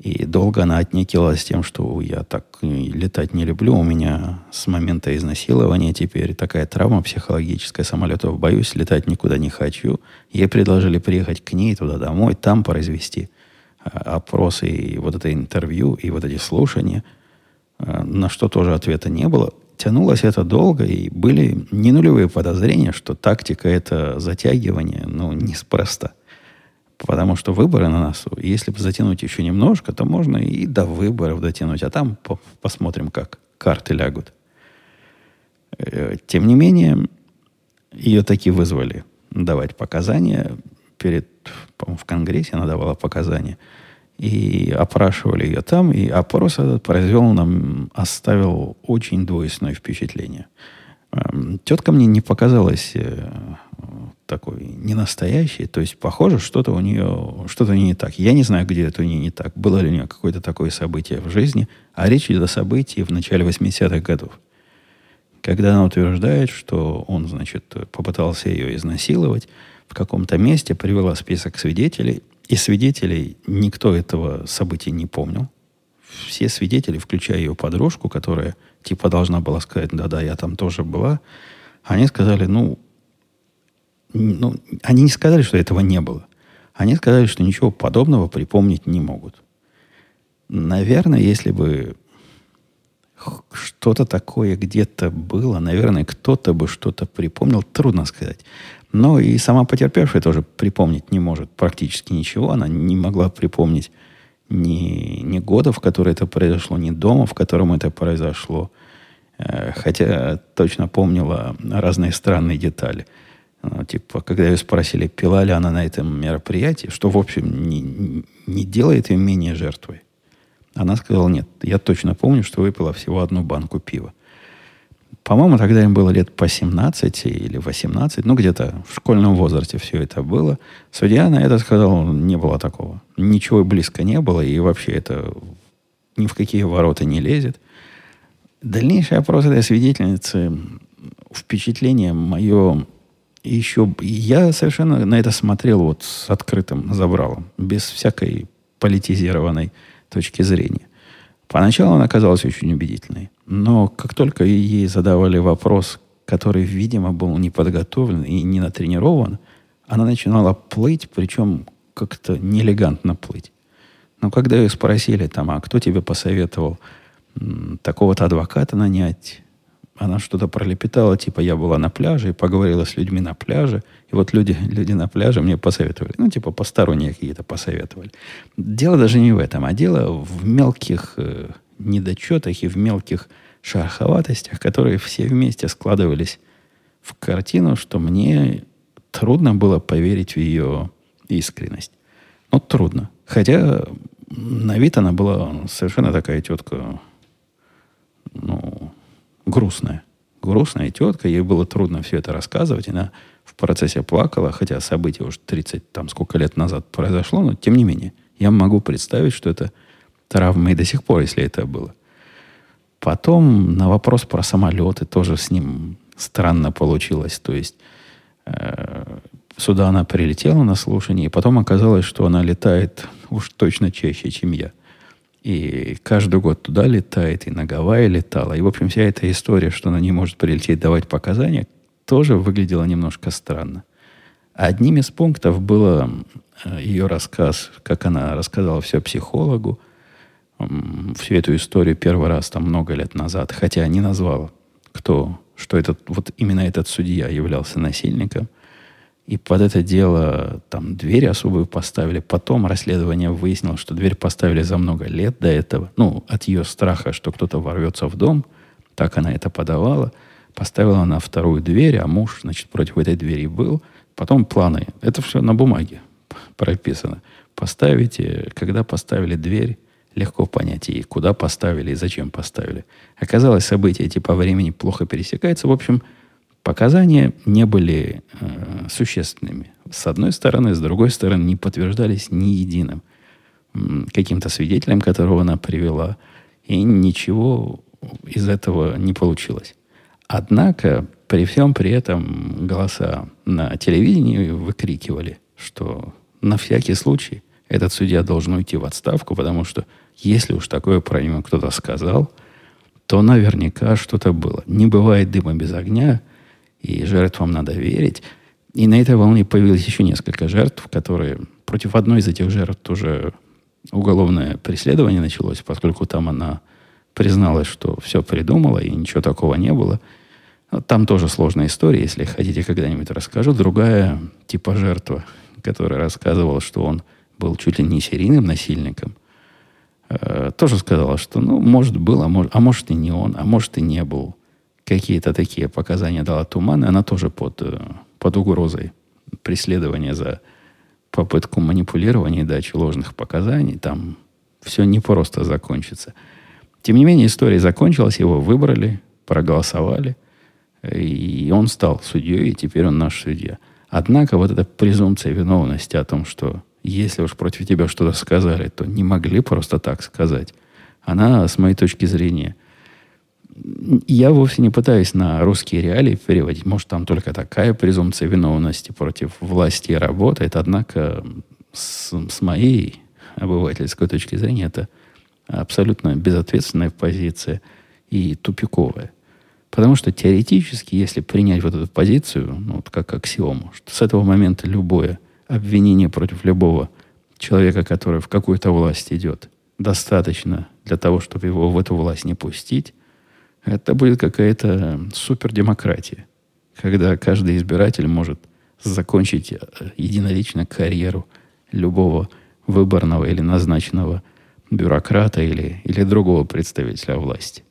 [0.00, 3.76] и долго она отнекилась тем, что я так летать не люблю.
[3.76, 7.84] У меня с момента изнасилования теперь такая травма психологическая.
[7.84, 10.00] Самолетов боюсь, летать никуда не хочу.
[10.30, 13.28] Ей предложили приехать к ней туда домой, там произвести
[13.84, 17.04] а, опросы и вот это интервью, и вот эти слушания,
[17.80, 19.52] на что тоже ответа не было.
[19.76, 26.12] Тянулось это долго, и были не нулевые подозрения, что тактика это затягивание, ну, неспроста.
[26.98, 28.30] Потому что выборы на носу.
[28.36, 31.82] Если бы затянуть еще немножко, то можно и до выборов дотянуть.
[31.82, 34.34] А там по посмотрим, как карты лягут.
[35.78, 37.08] Э, тем не менее,
[37.92, 40.52] ее таки вызвали давать показания.
[40.98, 41.26] Перед,
[41.78, 43.56] в Конгрессе она давала показания.
[44.20, 45.92] И опрашивали ее там.
[45.92, 50.46] И опрос этот произвел нам, оставил очень двойственное впечатление.
[51.12, 53.30] Эм, тетка мне не показалась э,
[54.26, 55.64] такой ненастоящий.
[55.64, 58.18] То есть, похоже, что-то у нее, что-то не так.
[58.18, 59.54] Я не знаю, где это у нее не так.
[59.56, 61.66] Было ли у нее какое-то такое событие в жизни.
[61.94, 64.38] А речь идет о событии в начале 80-х годов.
[65.40, 69.48] Когда она утверждает, что он, значит, попытался ее изнасиловать
[69.88, 72.22] в каком-то месте, привела список свидетелей.
[72.50, 75.48] И свидетелей никто этого события не помнил.
[76.26, 81.20] Все свидетели, включая ее подружку, которая типа должна была сказать, да-да, я там тоже была,
[81.84, 82.80] они сказали, ну,
[84.12, 86.26] ну, они не сказали, что этого не было.
[86.74, 89.40] Они сказали, что ничего подобного припомнить не могут.
[90.48, 91.94] Наверное, если бы
[93.52, 98.44] что-то такое где-то было, наверное, кто-то бы что-то припомнил, трудно сказать.
[98.92, 102.50] Но и сама потерпевшая тоже припомнить не может практически ничего.
[102.50, 103.92] Она не могла припомнить
[104.48, 108.70] ни, ни года, в который это произошло, ни дома, в котором это произошло.
[109.38, 113.06] Э, хотя точно помнила разные странные детали.
[113.62, 118.24] Ну, типа, когда ее спросили, пила ли она на этом мероприятии, что, в общем, не,
[118.46, 120.02] не делает ее менее жертвой.
[120.74, 124.14] Она сказала, нет, я точно помню, что выпила всего одну банку пива.
[125.22, 130.02] По-моему, тогда им было лет по 17 или 18, ну, где-то в школьном возрасте все
[130.02, 130.58] это было.
[130.90, 133.00] Судья на это сказал, не было такого.
[133.16, 135.32] Ничего близко не было, и вообще это
[136.16, 137.60] ни в какие ворота не лезет.
[138.62, 140.52] Дальнейший опрос этой свидетельницы,
[141.32, 142.86] впечатление мое
[143.42, 143.92] еще...
[144.00, 148.46] Я совершенно на это смотрел вот с открытым забралом, без всякой
[148.78, 149.72] политизированной
[150.08, 150.88] точки зрения.
[151.50, 153.30] Поначалу она казалась очень убедительной.
[153.44, 159.40] Но как только ей задавали вопрос, который, видимо, был не подготовлен и не натренирован,
[159.88, 163.50] она начинала плыть, причем как-то неэлегантно плыть.
[164.22, 166.78] Но когда ее спросили, там, а кто тебе посоветовал
[167.82, 169.42] такого-то адвоката нанять,
[170.00, 174.16] она что-то пролепетала, типа я была на пляже и поговорила с людьми на пляже, и
[174.16, 176.14] вот люди, люди на пляже мне посоветовали.
[176.16, 178.10] Ну, типа посторонние какие-то посоветовали.
[178.56, 183.28] Дело даже не в этом, а дело в мелких э, недочетах и в мелких
[183.60, 186.40] шероховатостях, которые все вместе складывались
[187.02, 188.64] в картину, что мне
[189.10, 190.90] трудно было поверить в ее
[191.28, 191.92] искренность.
[192.50, 193.10] Ну, трудно.
[193.26, 193.84] Хотя
[194.30, 196.98] на вид она была совершенно такая тетка,
[198.32, 198.69] ну,
[199.50, 200.02] грустная.
[200.42, 202.88] Грустная тетка, ей было трудно все это рассказывать.
[202.88, 203.12] Она
[203.44, 207.84] в процессе плакала, хотя событие уже 30, там сколько лет назад произошло, но тем не
[207.84, 209.72] менее, я могу представить, что это
[210.28, 211.94] травма и до сих пор, если это было.
[213.00, 217.38] Потом на вопрос про самолеты тоже с ним странно получилось.
[217.38, 217.76] То есть
[218.46, 219.18] э,
[219.56, 224.52] сюда она прилетела на слушание, и потом оказалось, что она летает уж точно чаще, чем
[224.52, 224.72] я.
[225.42, 228.52] И каждый год туда летает, и на Гавайи летала.
[228.52, 231.66] И, в общем, вся эта история, что она не может прилететь давать показания,
[232.04, 233.84] тоже выглядела немножко странно.
[234.52, 236.10] Одним из пунктов было
[236.78, 239.80] ее рассказ, как она рассказала все психологу,
[241.16, 244.50] всю эту историю первый раз там много лет назад, хотя не назвала,
[244.92, 248.48] кто, что этот, вот именно этот судья являлся насильником–
[249.30, 252.18] и под это дело там дверь особую поставили.
[252.18, 255.92] Потом расследование выяснило, что дверь поставили за много лет до этого.
[255.96, 258.44] Ну, от ее страха, что кто-то ворвется в дом.
[258.96, 260.10] Так она это подавала.
[260.52, 263.84] Поставила она вторую дверь, а муж, значит, против этой двери был.
[264.16, 264.88] Потом планы.
[265.00, 266.00] Это все на бумаге
[266.56, 267.22] прописано.
[267.54, 269.78] Поставите, когда поставили дверь,
[270.16, 272.84] легко понять, и куда поставили, и зачем поставили.
[273.16, 275.68] Оказалось, события эти по времени плохо пересекаются.
[275.68, 276.02] В общем,
[276.62, 279.72] Показания не были э, существенными.
[279.90, 283.02] С одной стороны, с другой стороны, не подтверждались ни единым
[284.12, 286.16] каким-то свидетелем, которого она привела,
[286.64, 287.80] и ничего
[288.26, 289.74] из этого не получилось.
[290.26, 298.22] Однако, при всем при этом голоса на телевидении выкрикивали, что на всякий случай этот судья
[298.22, 302.30] должен уйти в отставку, потому что если уж такое про него кто-то сказал,
[303.06, 304.62] то наверняка что-то было.
[304.66, 306.20] Не бывает дыма без огня,
[306.82, 308.22] и жертвам надо верить.
[308.74, 313.32] И на этой волне появилось еще несколько жертв, которые против одной из этих жертв тоже
[313.92, 316.60] уголовное преследование началось, поскольку там она
[317.14, 320.00] призналась, что все придумала и ничего такого не было.
[320.86, 323.52] Там тоже сложная история, если хотите, когда-нибудь расскажу.
[323.52, 325.24] Другая типа жертва,
[325.62, 327.02] которая рассказывала, что он
[327.38, 329.16] был чуть ли не серийным насильником,
[330.08, 333.44] э, тоже сказала, что, ну, может, был, а может, а может и не он, а
[333.44, 334.36] может и не был
[334.90, 337.78] какие-то такие показания дала Туман, и она тоже под, э,
[338.18, 338.92] под угрозой
[339.44, 340.40] преследования за
[341.12, 343.78] попытку манипулирования и дачи ложных показаний.
[343.78, 344.16] Там
[344.60, 346.12] все не просто закончится.
[346.82, 350.16] Тем не менее, история закончилась, его выбрали, проголосовали,
[350.82, 353.58] и он стал судьей, и теперь он наш судья.
[353.90, 358.84] Однако вот эта презумпция виновности о том, что если уж против тебя что-то сказали, то
[358.84, 360.52] не могли просто так сказать,
[361.02, 362.56] она, с моей точки зрения,
[364.06, 366.66] я вовсе не пытаюсь на русские реалии переводить.
[366.66, 370.56] Может, там только такая презумпция виновности против власти работает.
[370.56, 371.24] Однако
[371.72, 373.02] с, с моей
[373.36, 374.88] обывательской точки зрения это
[375.46, 377.60] абсолютно безответственная позиция
[378.10, 379.12] и тупиковая.
[379.70, 384.24] Потому что теоретически, если принять вот эту позицию, ну, вот как аксиому, что с этого
[384.24, 386.90] момента любое обвинение против любого
[387.38, 392.34] человека, который в какую-то власть идет, достаточно для того, чтобы его в эту власть не
[392.34, 392.94] пустить,
[393.64, 396.26] это будет какая-то супердемократия,
[396.80, 398.40] когда каждый избиратель может
[398.82, 399.58] закончить э,
[399.96, 401.26] единолично карьеру
[401.72, 402.28] любого
[402.66, 404.22] выборного или назначенного
[404.70, 407.64] бюрократа или, или другого представителя власти.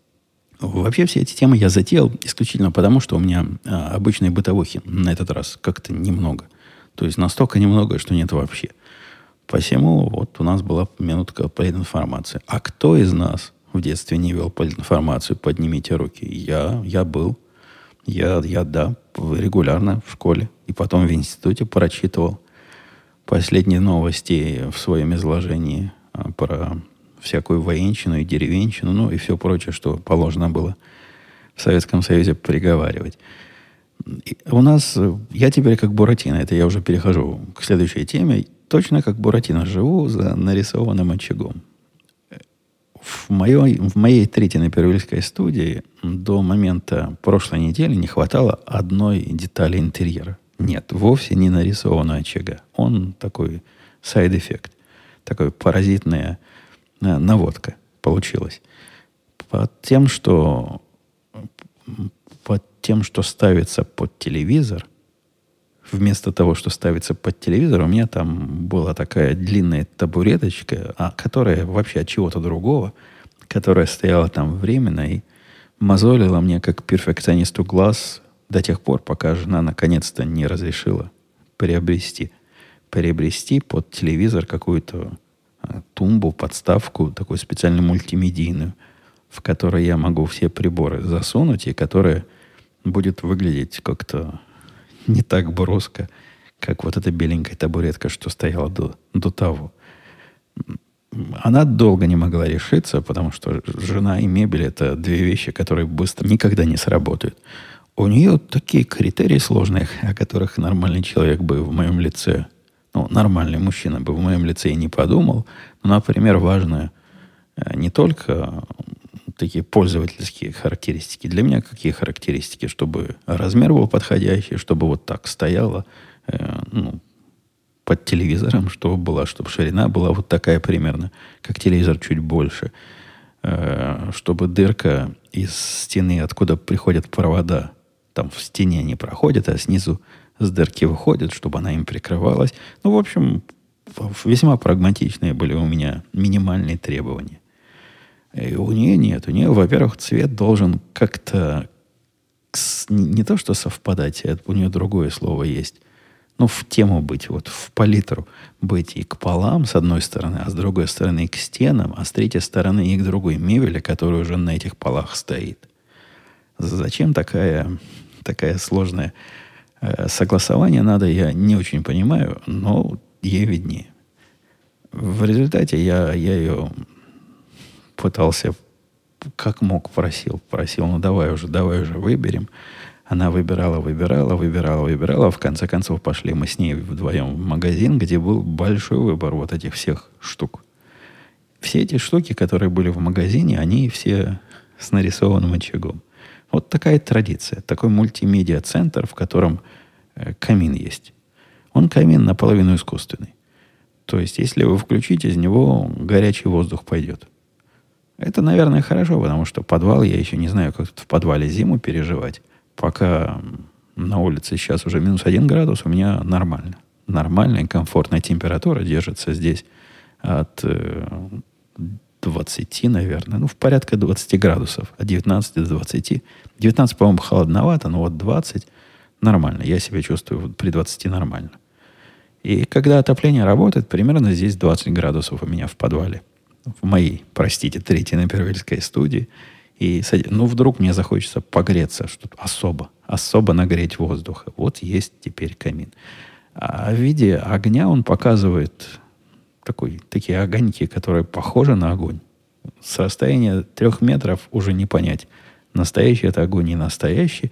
[0.59, 5.09] Вообще все эти темы я затеял исключительно потому, что у меня а, обычной бытовухи на
[5.09, 6.45] этот раз как-то немного.
[6.95, 8.69] То есть настолько немного, что нет вообще.
[9.47, 12.41] Посему вот у нас была минутка политинформации.
[12.45, 15.37] А кто из нас в детстве не вел политинформацию?
[15.37, 16.25] Поднимите руки.
[16.25, 17.37] Я, я был.
[18.05, 20.49] Я, я, да, регулярно в школе.
[20.67, 22.39] И потом в институте прочитывал
[23.25, 26.81] последние новости в своем изложении а, про
[27.19, 30.75] всякую военщину и деревенщину, ну и все прочее, что положено было
[31.55, 33.19] в Советском Союзе приговаривать.
[34.25, 34.97] И у нас,
[35.31, 40.07] я теперь как Буратино, это я уже перехожу к следующей теме, точно как Буратино живу
[40.07, 41.61] за нарисованным очагом.
[43.01, 49.77] В моей, в моей третьей напервильской студии до момента прошлой недели не хватало одной детали
[49.77, 50.37] интерьера.
[50.57, 52.61] Нет, вовсе не нарисованного очага.
[52.75, 53.63] Он такой
[54.01, 54.73] side effect.
[55.23, 56.39] Такое паразитное
[57.01, 58.61] Э, наводка получилась.
[59.49, 60.81] Под тем, что
[62.43, 64.85] под тем, что ставится под телевизор,
[65.91, 71.65] вместо того, что ставится под телевизор, у меня там была такая длинная табуреточка, а, которая
[71.65, 72.93] вообще от чего-то другого,
[73.47, 75.21] которая стояла там временно и
[75.79, 81.11] мозолила мне как перфекционисту глаз до тех пор, пока жена наконец-то не разрешила
[81.57, 82.31] приобрести,
[82.89, 85.17] приобрести под телевизор какую-то
[85.93, 88.73] тумбу, подставку, такую специальную мультимедийную,
[89.29, 92.25] в которой я могу все приборы засунуть, и которая
[92.83, 94.39] будет выглядеть как-то
[95.15, 96.09] не так броско,
[96.59, 99.71] как вот эта беленькая табуретка, что стояла до, до того.
[101.41, 106.27] Она долго не могла решиться, потому что жена и мебель– это две вещи, которые быстро
[106.27, 107.37] никогда не сработают.
[107.95, 112.45] У нее такие критерии сложные, о которых нормальный человек бы в моем лице
[112.93, 115.45] ну, нормальный мужчина бы в моем лице и не подумал.
[115.83, 116.91] Например, важно
[117.55, 118.63] э, не только
[119.39, 121.27] такие пользовательские характеристики.
[121.27, 122.67] Для меня какие характеристики?
[122.67, 125.85] Чтобы размер был подходящий, чтобы вот так стояло
[126.27, 126.99] э, ну,
[127.85, 132.71] под телевизором, чтобы была, чтобы ширина была вот такая примерно, как телевизор чуть больше.
[133.41, 137.71] Э, чтобы дырка из стены, откуда приходят провода,
[138.13, 140.01] там в стене они проходят, а снизу
[140.37, 142.53] с дырки выходит, чтобы она им прикрывалась.
[142.83, 143.43] Ну, в общем,
[144.25, 147.38] весьма прагматичные были у меня минимальные требования.
[148.33, 149.27] И у нее нет.
[149.27, 151.69] У нее, во-первых, цвет должен как-то
[152.89, 155.75] не то что совпадать, это у нее другое слово есть.
[156.39, 158.27] Ну, в тему быть, вот в палитру
[158.61, 162.05] быть и к полам, с одной стороны, а с другой стороны и к стенам, а
[162.05, 165.67] с третьей стороны и к другой мебели, которая уже на этих полах стоит.
[166.57, 167.77] Зачем такая,
[168.23, 169.13] такая сложная
[169.81, 173.87] Э, согласование надо, я не очень понимаю, но ей виднее.
[174.91, 176.71] В результате я, я ее
[177.99, 178.53] пытался,
[179.35, 180.41] как мог, просил.
[180.49, 182.49] Просил, ну давай уже, давай уже выберем.
[183.05, 185.31] Она выбирала, выбирала, выбирала, выбирала.
[185.31, 189.51] В конце концов пошли мы с ней вдвоем в магазин, где был большой выбор вот
[189.51, 190.63] этих всех штук.
[191.59, 194.39] Все эти штуки, которые были в магазине, они все
[194.77, 196.01] с нарисованным очагом.
[196.51, 199.59] Вот такая традиция, такой мультимедиа-центр, в котором
[200.15, 201.13] э, камин есть.
[201.73, 203.35] Он камин наполовину искусственный.
[204.05, 207.28] То есть, если вы включите, из него горячий воздух пойдет.
[208.19, 212.41] Это, наверное, хорошо, потому что подвал, я еще не знаю, как в подвале зиму переживать.
[212.75, 213.41] Пока
[213.95, 216.77] на улице сейчас уже минус один градус, у меня нормально.
[217.07, 219.63] Нормальная, комфортная температура держится здесь
[220.19, 221.07] от э,
[222.21, 226.21] 20, наверное, ну, в порядка 20 градусов, от 19 до 20.
[226.59, 228.67] 19, по-моему, холодновато, но вот 20
[229.21, 229.63] нормально.
[229.63, 231.51] Я себя чувствую при 20 нормально.
[232.43, 236.21] И когда отопление работает, примерно здесь 20 градусов у меня в подвале.
[236.65, 239.29] В моей, простите, третьей на Первильской студии.
[239.77, 244.45] И, ну, вдруг мне захочется погреться, что особо, особо нагреть воздух.
[244.57, 245.93] Вот есть теперь камин.
[246.53, 248.99] А в виде огня он показывает
[249.63, 252.19] такой, такие огоньки, которые похожи на огонь.
[252.81, 255.27] С расстояния трех метров уже не понять,
[255.73, 257.51] настоящий это огонь, не настоящий.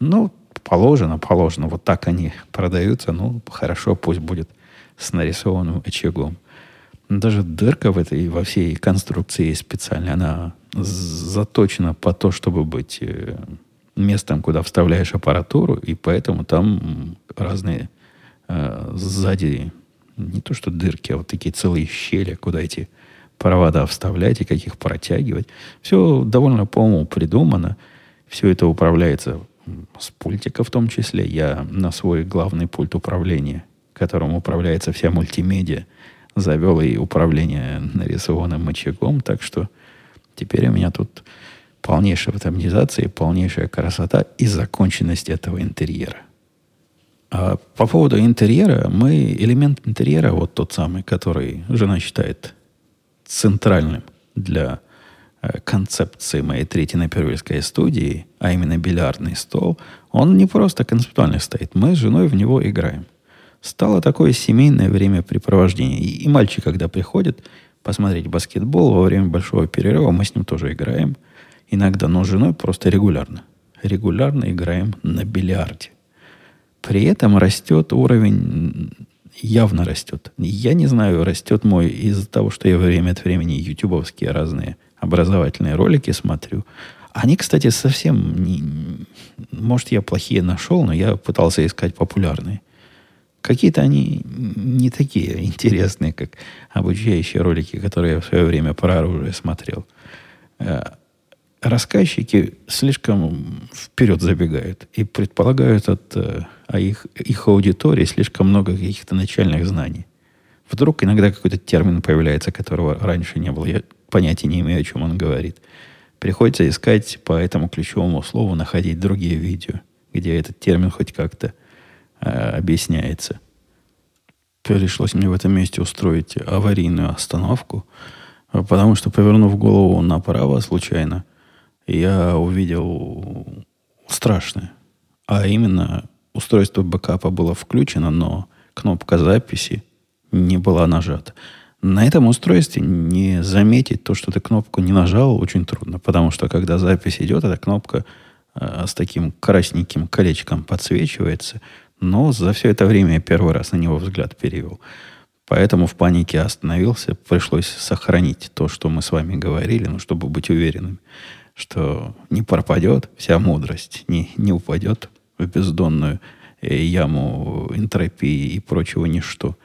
[0.00, 0.30] Ну,
[0.64, 1.68] положено, положено.
[1.68, 3.12] Вот так они продаются.
[3.12, 4.50] Ну, хорошо, пусть будет
[4.98, 6.36] с нарисованным очагом.
[7.08, 13.36] Даже дырка в этой, во всей конструкции специальная, она заточена по то, чтобы быть э,
[13.96, 17.90] местом, куда вставляешь аппаратуру, и поэтому там разные
[18.48, 19.72] э, сзади
[20.16, 22.88] не то что дырки, а вот такие целые щели, куда эти
[23.38, 25.48] провода вставлять и как их протягивать.
[25.82, 27.76] Все довольно по-моему придумано.
[28.28, 29.40] Все это управляется
[29.98, 31.26] с пультика в том числе.
[31.26, 35.86] Я на свой главный пульт управления, которым управляется вся мультимедиа,
[36.36, 39.20] завел и управление нарисованным очагом.
[39.20, 39.68] Так что
[40.34, 41.22] теперь у меня тут
[41.80, 46.18] полнейшая автоматизация, полнейшая красота и законченность этого интерьера.
[47.30, 52.54] А по поводу интерьера, мы элемент интерьера, вот тот самый, который жена считает
[53.24, 54.02] центральным
[54.34, 54.80] для
[55.42, 59.78] э, концепции моей третьей напервильской студии, а именно бильярдный стол,
[60.12, 61.74] он не просто концептуально стоит.
[61.74, 63.04] Мы с женой в него играем.
[63.64, 65.98] Стало такое семейное времяпрепровождение.
[65.98, 67.48] И, и мальчик, когда приходит
[67.82, 71.16] посмотреть баскетбол во время большого перерыва, мы с ним тоже играем.
[71.70, 73.42] Иногда, но с женой просто регулярно.
[73.82, 75.92] Регулярно играем на бильярде.
[76.82, 78.92] При этом растет уровень,
[79.40, 80.30] явно растет.
[80.36, 85.74] Я не знаю, растет мой из-за того, что я время от времени ютубовские разные образовательные
[85.74, 86.66] ролики смотрю.
[87.14, 88.62] Они, кстати, совсем не...
[89.52, 92.60] Может, я плохие нашел, но я пытался искать популярные.
[93.44, 96.30] Какие-то они не такие интересные, как
[96.70, 99.86] обучающие ролики, которые я в свое время про оружие смотрел.
[100.58, 100.82] Э,
[101.60, 109.14] рассказчики слишком вперед забегают и предполагают от э, а их, их аудитории слишком много каких-то
[109.14, 110.06] начальных знаний.
[110.70, 113.66] Вдруг иногда какой-то термин появляется, которого раньше не было.
[113.66, 115.58] Я понятия не имею, о чем он говорит.
[116.18, 119.82] Приходится искать по этому ключевому слову, находить другие видео,
[120.14, 121.52] где этот термин хоть как-то
[122.20, 123.40] объясняется.
[124.62, 127.86] Пришлось мне в этом месте устроить аварийную остановку,
[128.50, 131.24] потому что, повернув голову направо случайно,
[131.86, 133.46] я увидел
[134.08, 134.72] страшное.
[135.26, 139.84] А именно, устройство бэкапа было включено, но кнопка записи
[140.32, 141.34] не была нажата.
[141.82, 146.48] На этом устройстве не заметить то, что ты кнопку не нажал, очень трудно, потому что
[146.48, 148.06] когда запись идет, эта кнопка
[148.54, 151.60] э, с таким красненьким колечком подсвечивается–
[152.00, 154.80] но за все это время я первый раз на него взгляд перевел.
[155.46, 157.14] Поэтому в панике остановился.
[157.14, 160.98] Пришлось сохранить то, что мы с вами говорили, ну, чтобы быть уверенными,
[161.54, 166.20] что не пропадет вся мудрость, не, не упадет в бездонную
[166.60, 169.56] э, яму энтропии и прочего ничто,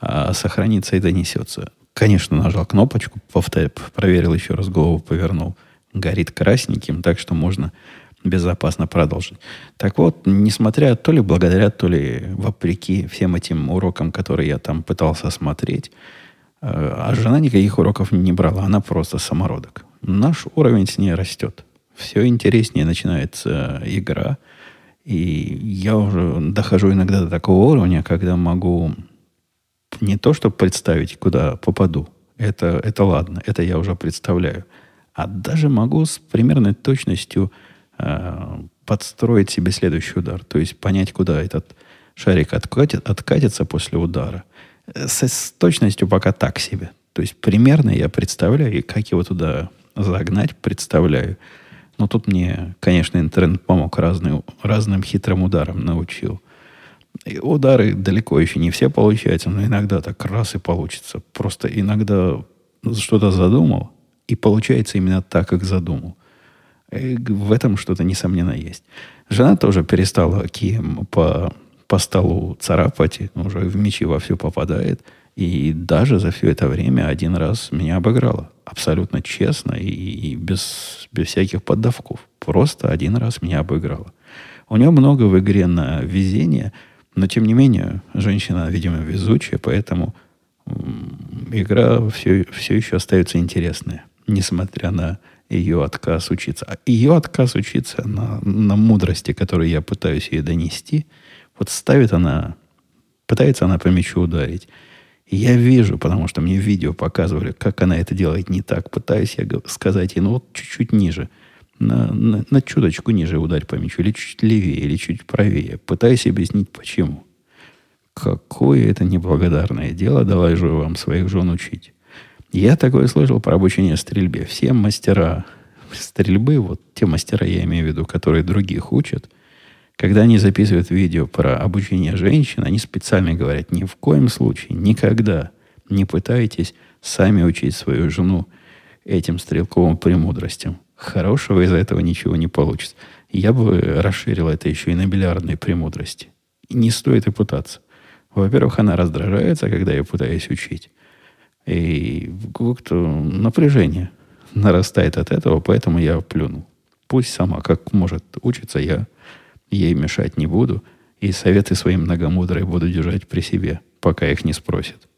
[0.00, 1.72] а сохранится и донесется.
[1.94, 5.56] Конечно, нажал кнопочку, повторяю, проверил еще раз, голову повернул.
[5.94, 7.70] Горит красненьким, так что можно
[8.24, 9.38] безопасно продолжить.
[9.76, 14.82] Так вот, несмотря то ли благодаря, то ли вопреки всем этим урокам, которые я там
[14.82, 15.90] пытался смотреть,
[16.60, 19.84] э, а жена никаких уроков не брала, она просто самородок.
[20.02, 21.64] Наш уровень с ней растет.
[21.94, 24.38] Все интереснее начинается игра.
[25.04, 28.92] И я уже дохожу иногда до такого уровня, когда могу
[30.00, 32.08] не то, чтобы представить, куда попаду.
[32.38, 34.64] Это, это ладно, это я уже представляю.
[35.14, 37.52] А даже могу с примерной точностью
[38.02, 40.42] Э, подстроить себе следующий удар.
[40.44, 41.76] То есть понять, куда этот
[42.16, 44.42] шарик откатит, откатится после удара.
[44.92, 46.90] Э, с, с точностью пока так себе.
[47.12, 51.36] То есть примерно я представляю, и как его туда загнать, представляю.
[51.96, 56.40] Но тут мне, конечно, интернет помог разный, разным хитрым ударам научил.
[57.24, 61.22] И удары далеко еще не все получаются, но иногда так раз и получится.
[61.32, 62.42] Просто иногда
[62.98, 63.92] что-то задумал,
[64.26, 66.16] и получается именно так, как задумал.
[66.92, 68.84] Э, в этом что-то, несомненно, есть.
[69.28, 71.52] Жена тоже перестала кием по,
[71.88, 75.00] по столу царапать, уже в мечи вовсю попадает.
[75.34, 78.50] И даже за все это время один раз меня обыграла.
[78.66, 82.20] Абсолютно честно и, и без, без всяких поддавков.
[82.38, 84.12] Просто один раз меня обыграла.
[84.68, 86.72] У нее много в игре на везение,
[87.14, 90.14] но тем не менее, женщина, видимо, везучая, поэтому
[91.50, 95.18] игра все, все еще остается интересной, несмотря на
[95.52, 96.64] ее отказ учиться.
[96.66, 101.06] А ее отказ учиться на, на мудрости, которую я пытаюсь ей донести,
[101.58, 102.56] вот ставит она,
[103.26, 104.68] пытается она по мячу ударить.
[105.26, 108.90] Я вижу, потому что мне видео показывали, как она это делает не так.
[108.90, 111.28] Пытаюсь я сказать ей, ну вот чуть-чуть ниже,
[111.78, 115.78] на, на, на чуточку ниже ударь по мячу, или чуть левее, или чуть правее.
[115.78, 117.24] Пытаюсь объяснить, почему.
[118.14, 120.24] Какое это неблагодарное дело,
[120.56, 121.94] же вам своих жен учить.
[122.52, 124.44] Я такое слышал про обучение стрельбе.
[124.44, 125.46] Все мастера
[125.90, 129.30] стрельбы, вот те мастера, я имею в виду, которые других учат,
[129.96, 135.50] когда они записывают видео про обучение женщин, они специально говорят, ни в коем случае, никогда
[135.88, 138.48] не пытайтесь сами учить свою жену
[139.04, 140.78] этим стрелковым премудростям.
[140.94, 142.96] Хорошего из этого ничего не получится.
[143.30, 146.28] Я бы расширил это еще и на бильярдные премудрости.
[146.68, 147.80] И не стоит и пытаться.
[148.34, 150.90] Во-первых, она раздражается, когда я пытаюсь учить.
[151.66, 154.10] И как-то напряжение
[154.54, 156.66] нарастает от этого, поэтому я плюнул.
[157.06, 159.06] Пусть сама как может учиться, я
[159.70, 160.82] ей мешать не буду.
[161.20, 165.08] И советы свои многомудрые буду держать при себе, пока их не спросят.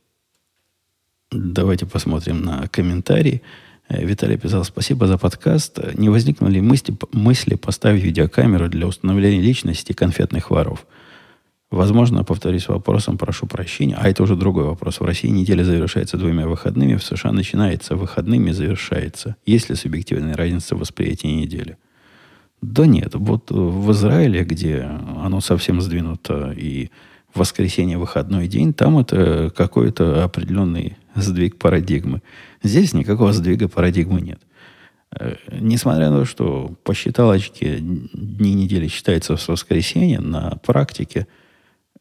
[1.30, 3.42] Давайте посмотрим на комментарии.
[3.88, 5.78] Э, Виталий писал, спасибо за подкаст.
[5.94, 10.86] Не возникнули мысли, мысли поставить видеокамеру для установления личности конфетных воров?
[11.70, 13.96] Возможно, повторюсь вопросом, прошу прощения.
[14.00, 15.00] А это уже другой вопрос.
[15.00, 19.36] В России неделя завершается двумя выходными, в США начинается выходными, завершается.
[19.44, 21.76] Есть ли субъективная разница в восприятии недели?
[22.62, 23.14] Да нет.
[23.14, 24.88] Вот в Израиле, где
[25.22, 26.90] оно совсем сдвинуто, и
[27.34, 32.22] воскресенье выходной день, там это какой-то определенный сдвиг парадигмы.
[32.62, 34.40] Здесь никакого сдвига парадигмы нет.
[35.10, 41.26] Э, несмотря на то, что по считалочке дни недели считаются с воскресенья, на практике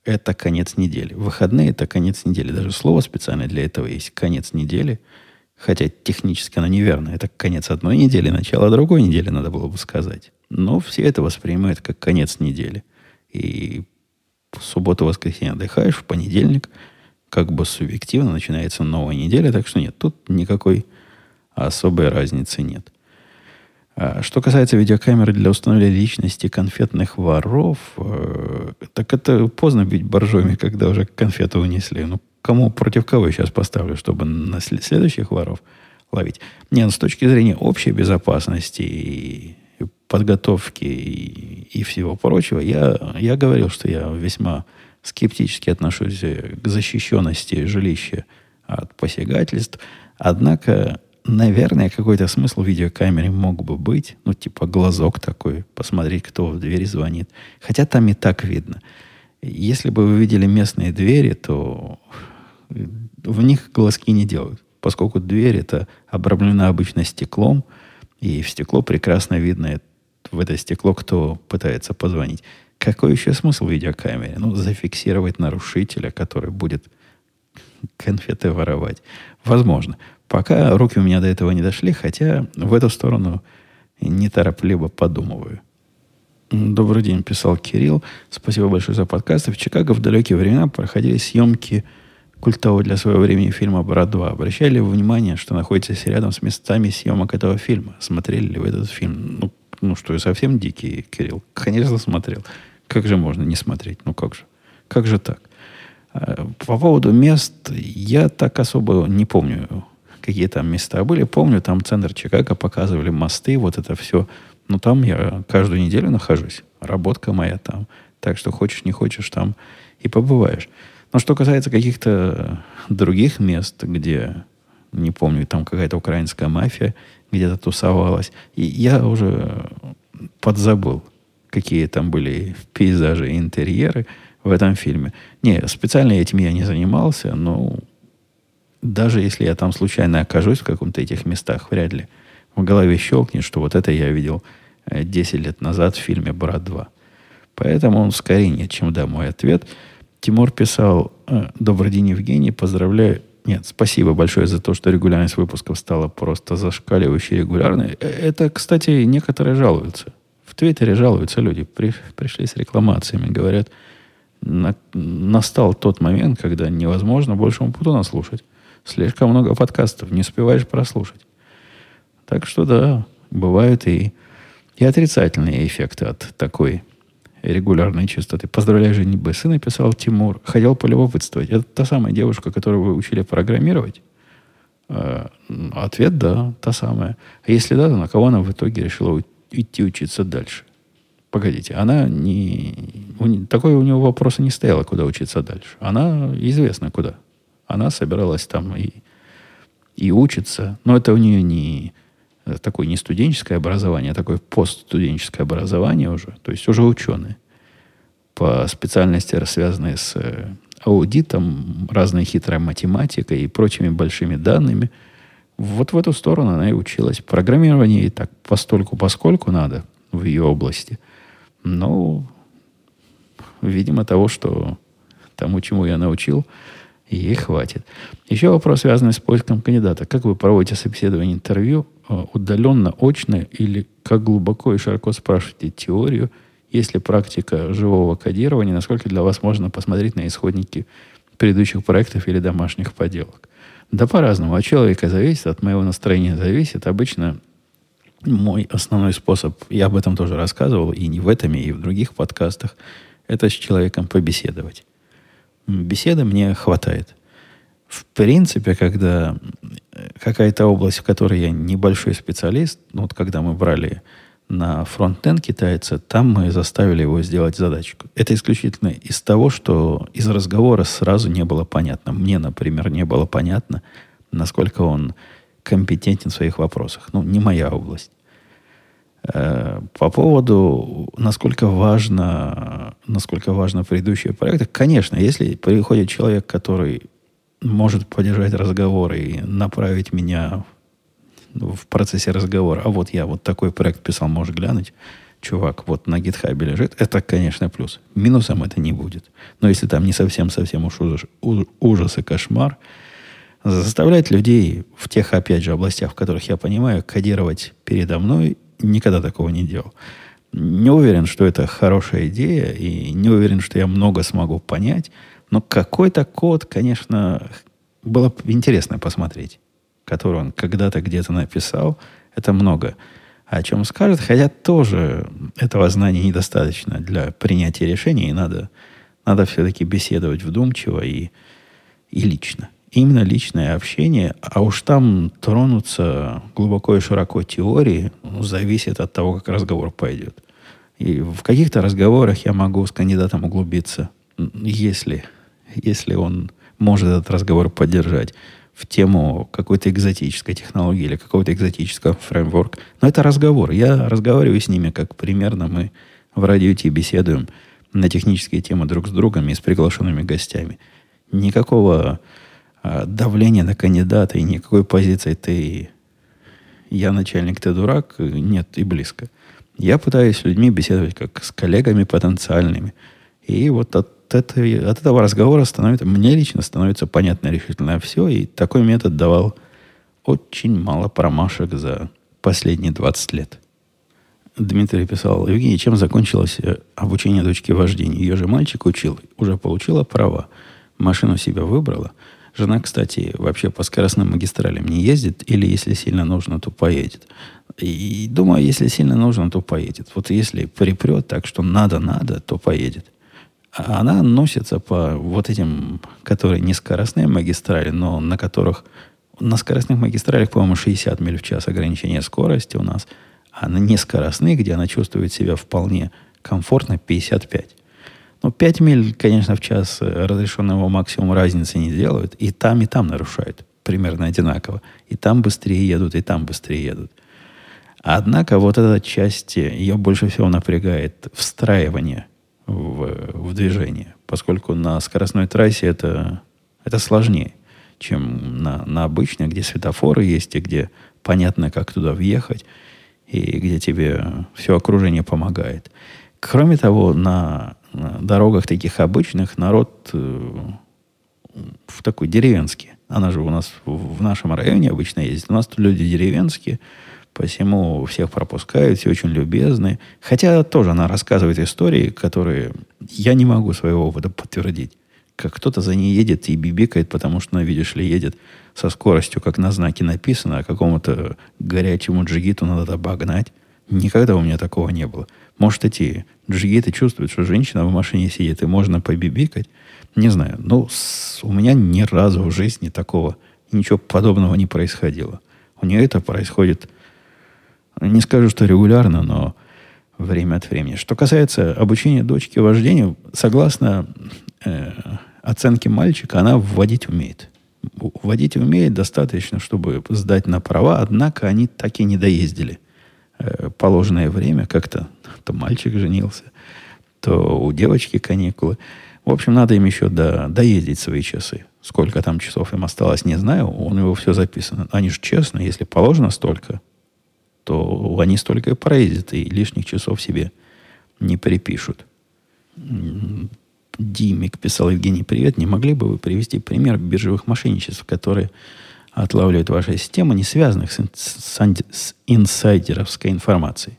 [0.05, 1.13] это конец недели.
[1.13, 2.51] Выходные– это конец недели.
[2.51, 4.99] Даже слово специально для этого есть– конец недели.
[5.55, 7.09] Хотя технически оно неверно.
[7.09, 10.31] Это конец одной недели, начало другой недели, надо было бы сказать.
[10.49, 12.83] Но все это воспринимают как конец недели.
[13.31, 13.83] И
[14.51, 16.69] в субботу-воскресенье отдыхаешь, в понедельник–
[17.33, 20.85] как бы субъективно начинается новая неделя, так что нет, тут никакой
[21.55, 22.91] особой разницы нет.
[23.95, 30.55] А что касается видеокамеры для установления личности конфетных воров, э, так это поздно бить боржоми,
[30.55, 32.03] когда уже конфеты унесли.
[32.05, 35.61] Ну, кому против кого я сейчас поставлю, чтобы на следующих воров
[36.11, 36.41] ловить?
[36.71, 39.57] Не, ну, с точки зрения общей безопасности и
[40.07, 44.65] подготовки и, и всего прочего, я, я говорил, что я весьма
[45.03, 48.25] скептически отношусь к защищенности жилища
[48.65, 49.79] от посягательств.
[50.17, 54.17] Однако, наверное, какой-то смысл в видеокамере мог бы быть.
[54.25, 57.29] Ну, типа глазок такой, посмотреть, кто в двери звонит.
[57.61, 58.81] Хотя там и так видно.
[59.41, 61.99] Если бы вы видели местные двери, то
[62.69, 64.63] в них глазки не делают.
[64.79, 67.63] Поскольку дверь это обрамлена обычно стеклом,
[68.19, 69.79] и в стекло прекрасно видно
[70.31, 72.43] в это стекло, кто пытается позвонить.
[72.77, 74.35] Какой еще смысл в видеокамере?
[74.37, 76.85] Ну, зафиксировать нарушителя, который будет
[77.97, 79.01] конфеты воровать.
[79.45, 79.97] Возможно.
[80.27, 83.43] Пока руки у меня до этого не дошли, хотя в эту сторону
[84.01, 85.61] неторопливо подумываю.
[86.51, 88.03] Добрый день, писал Кирилл.
[88.29, 89.47] Спасибо большое за подкаст.
[89.47, 91.83] В Чикаго в далекие времена проходили съемки
[92.39, 94.29] культового для своего времени фильма «Брат 2».
[94.29, 97.95] Обращали внимание, что находится рядом с местами съемок этого фильма?
[97.99, 99.39] Смотрели ли вы этот фильм?
[99.39, 101.41] Ну, ну что, я совсем дикий, Кирилл?
[101.53, 102.43] Конечно, смотрел.
[102.87, 103.99] Как же можно не смотреть?
[104.05, 104.41] Ну как же?
[104.87, 105.41] Как же так?
[106.13, 109.85] А, по поводу мест, я так особо не помню,
[110.21, 111.23] какие там места были.
[111.23, 114.27] Помню, там центр Чикаго показывали мосты, вот это все.
[114.67, 116.63] Но там я каждую неделю нахожусь.
[116.79, 117.87] Работка моя там.
[118.19, 119.55] Так что хочешь, не хочешь, там
[119.99, 120.69] и побываешь.
[121.11, 124.45] Но что касается каких-то других мест, где,
[124.91, 126.95] не помню, там какая-то украинская мафия
[127.31, 129.69] где-то тусовалась, и я уже
[130.39, 131.03] подзабыл
[131.53, 134.07] какие там были пейзажи и интерьеры
[134.43, 135.13] в этом фильме.
[135.41, 137.77] Не, специально этим я не занимался, но
[138.81, 142.07] даже если я там случайно окажусь в каком-то этих местах, вряд ли
[142.55, 144.43] в голове щелкнет, что вот это я видел
[144.91, 146.87] 10 э, лет назад в фильме «Брат 2».
[147.55, 149.65] Поэтому он скорее нет, чем да, мой ответ.
[150.19, 153.21] Тимур писал, «Э, добрый день, Евгений, поздравляю.
[153.45, 157.97] Нет, спасибо большое за то, что регулярность выпусков стала просто зашкаливающей регулярной.
[157.99, 160.13] Э, это, кстати, некоторые жалуются.
[160.45, 163.69] В Твиттере жалуются люди, при, пришли с рекламациями, говорят,
[164.45, 168.43] на, настал тот момент, когда невозможно больше Путуна слушать.
[168.83, 171.25] Слишком много подкастов, не успеваешь прослушать.
[172.25, 174.13] Так что да, бывают и,
[174.75, 176.83] и отрицательные эффекты от такой
[177.41, 178.47] регулярной частоты.
[178.47, 180.41] Поздравляю, Жене Бессы, написал Тимур.
[180.43, 181.49] Хотел полюбопытствовать.
[181.49, 184.01] Это та самая девушка, которую вы учили программировать?
[184.89, 185.27] Э,
[185.73, 187.17] ответ– да, та самая.
[187.45, 189.21] А если да, то на кого она в итоге решила
[189.51, 190.63] идти учиться дальше.
[191.33, 192.75] Погодите, она не...
[193.49, 195.77] Такой у него вопроса не стояло, куда учиться дальше.
[195.79, 197.15] Она известна куда.
[197.65, 198.91] Она собиралась там и,
[199.95, 200.77] и учиться.
[200.85, 201.91] Но это у нее не
[202.61, 206.35] такое не студенческое образование, а такое постстуденческое образование уже.
[206.43, 207.37] То есть уже ученые
[208.35, 210.53] по специальности, связанные с э,
[210.85, 214.91] аудитом, разной хитрой математикой и прочими большими данными–
[215.57, 217.21] вот в эту сторону она и училась.
[217.21, 220.99] Программирование и так постольку поскольку надо в ее области.
[221.63, 222.25] Но,
[223.61, 224.77] видимо, того, что
[225.35, 226.45] тому, чему я научил,
[227.09, 227.85] ей хватит.
[228.29, 230.05] Еще вопрос, связанный с поиском кандидата.
[230.05, 231.85] Как вы проводите собеседование интервью?
[232.09, 236.29] Э, удаленно, очно или как глубоко и широко спрашиваете теорию
[236.71, 238.73] Есть ли практика живого кодирования?
[238.73, 240.87] Насколько для вас можно посмотреть на исходники
[241.37, 243.49] предыдущих проектов или домашних поделок?
[243.91, 244.55] Да по-разному.
[244.55, 246.87] От человека зависит, от моего настроения зависит.
[246.87, 247.39] Обычно
[248.25, 252.13] мой основной способ, я об этом тоже рассказывал, и не в этом, и в других
[252.13, 252.75] подкастах,
[253.27, 254.85] это с человеком побеседовать.
[255.67, 257.15] Беседы мне хватает.
[257.87, 259.37] В принципе, когда
[260.19, 264.01] какая-то область, в которой я небольшой специалист, ну вот когда мы брали
[264.49, 268.07] на фронтенд китайца, там мы заставили его сделать задачку.
[268.15, 272.11] Это исключительно из того, что из разговора сразу не было понятно.
[272.11, 273.83] Мне, например, не было понятно,
[274.31, 275.13] насколько он
[275.63, 277.09] компетентен в своих вопросах.
[277.13, 278.11] Ну, не моя область.
[279.33, 287.03] Э, по поводу, насколько важно, насколько важно предыдущие проекты, конечно, если приходит человек, который
[287.61, 290.65] может поддержать разговор и направить меня
[291.53, 294.93] в процессе разговора, а вот я вот такой проект писал, можешь глянуть,
[295.39, 297.99] чувак, вот на гитхабе лежит, это, конечно, плюс.
[298.15, 299.31] Минусом это не будет.
[299.61, 301.27] Но если там не совсем-совсем уж ужас,
[301.79, 302.77] ужас и кошмар,
[303.63, 309.21] заставлять людей в тех, опять же, областях, в которых я понимаю, кодировать передо мной, никогда
[309.21, 309.93] такого не делал.
[310.51, 315.11] Не уверен, что это хорошая идея, и не уверен, что я много смогу понять,
[315.49, 317.49] но какой-то код, конечно,
[318.03, 319.59] было бы интересно посмотреть
[320.05, 321.97] который он когда-то где-то написал,
[322.35, 322.95] это много
[323.45, 328.69] о чем скажет, хотя тоже этого знания недостаточно для принятия решений, и надо,
[329.25, 331.29] надо все-таки беседовать вдумчиво и,
[332.09, 332.69] и лично.
[332.93, 339.33] Именно личное общение, а уж там тронуться глубоко и широко теории, ну, зависит от того,
[339.33, 340.43] как разговор пойдет.
[340.99, 345.23] И в каких-то разговорах я могу с кандидатом углубиться, если,
[345.73, 348.35] если он может этот разговор поддержать
[348.75, 352.77] в тему какой-то экзотической технологии или какого-то экзотического фреймворка.
[353.01, 353.71] Но это разговор.
[353.71, 355.91] Я разговариваю с ними, как примерно мы
[356.35, 357.47] в радио беседуем
[357.91, 360.77] на технические темы друг с другом и с приглашенными гостями.
[361.31, 362.19] Никакого
[362.83, 365.89] а, давления на кандидата и никакой позиции ты
[366.89, 369.27] я начальник, ты дурак, нет и близко.
[369.79, 372.93] Я пытаюсь с людьми беседовать как с коллегами потенциальными.
[373.41, 378.45] И вот от этой, от этого разговора становится, мне лично становится понятно решительно все, и
[378.45, 379.55] такой метод давал
[380.23, 382.11] очень мало промашек за
[382.41, 383.59] последние 20 лет.
[384.55, 388.19] Дмитрий писал, Евгений, чем закончилось э, обучение дочки вождению?
[388.19, 390.47] Ее же мальчик учил, уже получила права,
[390.99, 392.11] машину себя выбрала.
[392.55, 397.27] Жена, кстати, вообще по скоростным магистралям не ездит, или если сильно нужно, то поедет.
[397.77, 400.09] И думаю, если сильно нужно, то поедет.
[400.13, 403.05] Вот если припрет так, что надо-надо, то поедет
[403.75, 408.85] она носится по вот этим, которые не скоростные магистрали, но на которых
[409.39, 413.07] на скоростных магистралях, по-моему, 60 миль в час ограничение скорости у нас,
[413.51, 416.11] а на нескоростных, где она чувствует себя вполне
[416.43, 417.75] комфортно, 55.
[418.43, 422.35] Ну, 5 миль, конечно, в час разрешенного максимум разницы не делают.
[422.35, 423.65] И там, и там нарушают.
[423.83, 424.81] Примерно одинаково.
[425.07, 427.11] И там быстрее едут, и там быстрее едут.
[428.01, 432.25] Однако вот эта часть ее больше всего напрягает встраивание
[432.65, 436.41] в, в движение, поскольку на скоростной трассе это,
[436.83, 437.53] это сложнее,
[437.99, 440.89] чем на, на обычной, где светофоры есть, и где
[441.21, 442.65] понятно, как туда въехать,
[443.25, 445.89] и где тебе все окружение помогает.
[446.41, 450.57] Кроме того, на дорогах таких обычных народ э,
[451.87, 452.91] в такой деревенский.
[453.07, 455.45] Она же у нас в, в нашем районе обычно ездит.
[455.49, 456.79] У нас тут люди деревенские–
[457.33, 459.99] Посему всех пропускают, все очень любезны.
[460.21, 462.73] Хотя тоже она рассказывает истории, которые
[463.09, 464.91] я не могу своего опыта подтвердить.
[465.35, 468.37] Как кто-то за ней едет и бибикает, потому что, ну, видишь ли, едет
[468.75, 473.51] со скоростью, как на знаке написано, а какому-то горячему джигиту надо обогнать.
[473.89, 475.27] Никогда у меня такого не было.
[475.57, 479.69] Может, эти джигиты чувствуют, что женщина в машине сидит, и можно побибикать.
[480.15, 480.55] Не знаю.
[480.59, 483.37] Но с, у меня ни разу в жизни такого,
[483.71, 485.41] ничего подобного не происходило.
[485.81, 486.89] У нее это происходит
[488.01, 489.55] не скажу, что регулярно, но
[490.17, 490.95] время от времени.
[490.95, 494.07] Что касается обучения дочки вождению, согласно
[494.65, 494.91] э,
[495.41, 497.49] оценке мальчика, она вводить умеет.
[498.23, 502.79] Водить умеет достаточно, чтобы сдать на права, однако они так и не доездили
[503.39, 504.65] э, положенное время.
[504.65, 505.07] Как-то
[505.43, 506.43] то мальчик женился,
[507.19, 508.77] то у девочки каникулы.
[509.25, 511.65] В общем, надо им еще до, доездить свои часы.
[511.81, 513.69] Сколько там часов им осталось, не знаю.
[513.69, 514.87] У него все записано.
[514.91, 516.81] Они же честно, если положено столько,
[517.63, 520.51] то они столько и проездят, и лишних часов себе
[521.19, 522.05] не припишут.
[523.97, 525.57] Димик писал, Евгений, привет.
[525.57, 528.49] Не могли бы вы привести пример биржевых мошенничеств, которые
[529.13, 531.59] отлавливают ваша система, не связанных с, с,
[531.91, 533.97] с инсайдеровской информацией?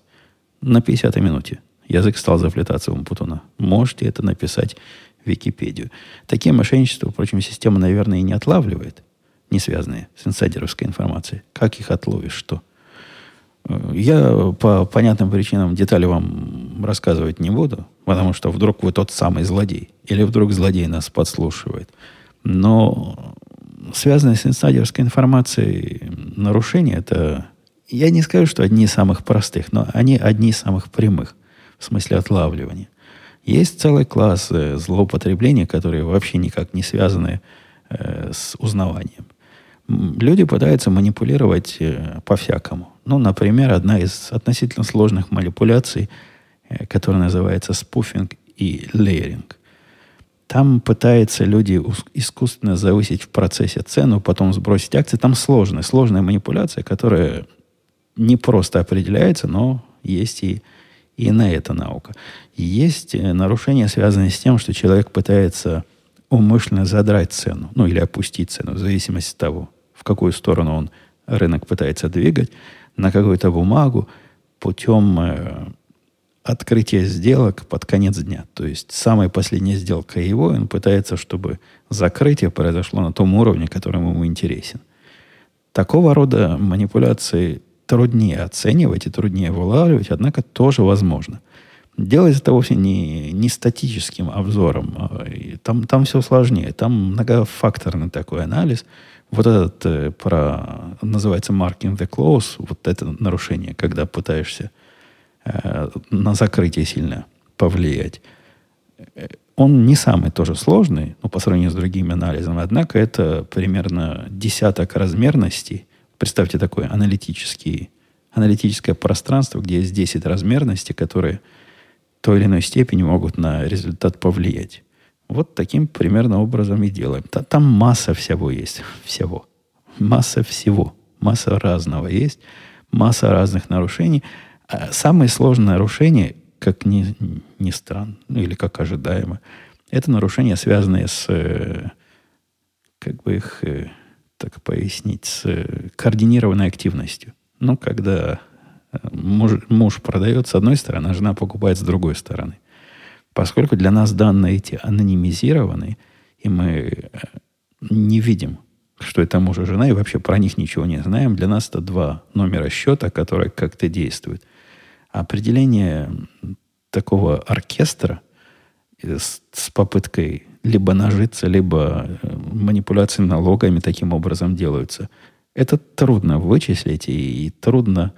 [0.61, 1.61] На 50 минуте.
[1.89, 3.43] Язык стал заплетаться у Путуна.
[3.59, 4.77] Можете это написать
[5.25, 5.91] в Википедию.
[6.27, 9.03] Такие мошенничества, впрочем, система, наверное, и не отлавливает,
[9.51, 11.43] не связанные с инсайдеровской информацией.
[11.53, 12.63] Как их отловишь, что?
[13.69, 19.11] Э, я по понятным причинам детали вам рассказывать не буду, потому что вдруг вы тот
[19.11, 21.91] самый злодей, или вдруг злодей нас подслушивает.
[22.43, 23.35] Но
[23.93, 26.03] связанные с инсайдерской информацией
[26.37, 27.47] нарушения, это,
[27.89, 31.35] я не скажу, что одни из самых простых, но они одни из самых прямых
[31.79, 32.89] в смысле отлавливания.
[33.45, 37.43] Есть целый класс э, злоупотребления, которые вообще никак не связаны
[37.91, 39.27] э, с узнаванием.
[39.87, 42.93] Люди пытаются манипулировать э, по-всякому.
[43.05, 46.09] Ну, например, одна из относительно сложных манипуляций,
[46.69, 49.59] э, которая называется спуфинг и лейеринг.
[50.47, 51.83] Там пытаются люди
[52.13, 55.17] искусственно завысить в процессе цену, потом сбросить акции.
[55.17, 57.47] Там сложная, сложная манипуляция, которая
[58.17, 60.63] не просто определяется, но есть и
[61.17, 62.13] и на это наука.
[62.57, 65.85] Есть э, нарушения, связанные с тем, что человек пытается
[66.29, 70.91] умышленно задрать цену, ну или опустить цену, в зависимости от того, в какую сторону он
[71.27, 72.51] рынок пытается двигать,
[72.97, 74.09] на какую-то бумагу
[74.59, 75.75] путем
[76.45, 78.45] открытия сделок под конец дня.
[78.53, 84.11] То есть самая последняя сделка его, он пытается, чтобы закрытие произошло на том уровне, которому
[84.11, 84.81] ему интересен.
[85.73, 91.41] Такого рода манипуляции труднее оценивать и труднее вылавливать, однако тоже возможно.
[91.97, 94.95] Делать это вовсе не, не статическим обзором.
[94.97, 95.27] А,
[95.63, 96.73] там, там все сложнее.
[96.73, 98.85] Там многофакторный такой анализ.
[99.31, 104.71] Вот этот э, про, называется marking the close, вот это нарушение, когда пытаешься
[106.11, 107.27] на закрытие сильно
[107.57, 108.21] повлиять.
[109.15, 114.27] Э, он не самый тоже сложный, ну, по сравнению с другими анализами, однако это примерно
[114.31, 115.87] десяток размерностей–
[116.19, 117.91] Представьте такое аналитический,
[118.33, 121.41] аналитическое пространство, где есть 10 размерностей, которые
[122.19, 124.85] в той или иной степени могут на результат повлиять.
[125.29, 127.25] Вот таким примерно образом и делаем.
[127.25, 128.83] Там масса всего есть.
[129.05, 129.47] Всего.
[129.99, 130.95] Масса всего.
[131.21, 132.41] Масса разного есть.
[132.91, 134.23] Масса разных нарушений.
[134.75, 137.15] А самые сложные нарушения, как ни,
[137.59, 139.41] ни странно, ну или как ожидаемо,
[139.91, 141.91] это нарушения, связанные с э,
[142.99, 143.91] как бы их э,
[144.39, 147.35] так пояснить, с э, координированной активностью.
[147.61, 148.41] Ну, когда
[149.13, 152.59] муж, муж продает с одной стороны, а жена покупает с другой стороны.
[153.33, 155.99] Поскольку для нас данные эти анонимизированы,
[156.39, 157.11] и мы
[157.81, 158.59] не видим,
[159.01, 161.81] что это муж и жена, и вообще про них ничего не знаем, для нас это
[161.81, 164.43] два номера счета, которые как-то действуют.
[165.15, 166.11] Определение
[166.91, 168.21] такого оркестра
[169.01, 175.09] с, с попыткой либо нажиться, либо э, манипуляции налогами таким образом делаются.
[175.55, 178.13] Это трудно вычислить и, и трудно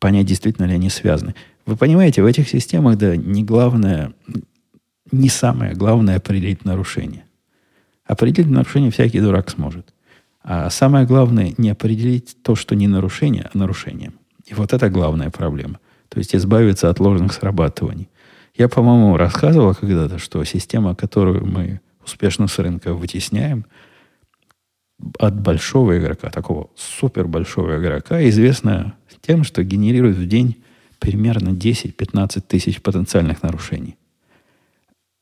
[0.00, 1.36] понять, действительно ли они связаны.
[1.66, 4.12] Вы понимаете, в этих системах, да, не главное,
[5.12, 7.26] не самое главное определить нарушение.
[8.04, 9.94] Определить нарушение всякий дурак сможет.
[10.42, 14.10] А самое главное не определить то, что не нарушение, а нарушение.
[14.46, 15.78] И вот это главная проблема.
[16.10, 18.10] То есть избавиться от ложных срабатываний.
[18.54, 23.64] Я, по-моему, рассказывал когда-то, что система, которую мы успешно с рынка вытесняем
[25.18, 30.62] от большого игрока, такого супер большого игрока, известно тем, что генерирует в день
[30.98, 33.96] примерно 10-15 тысяч потенциальных нарушений.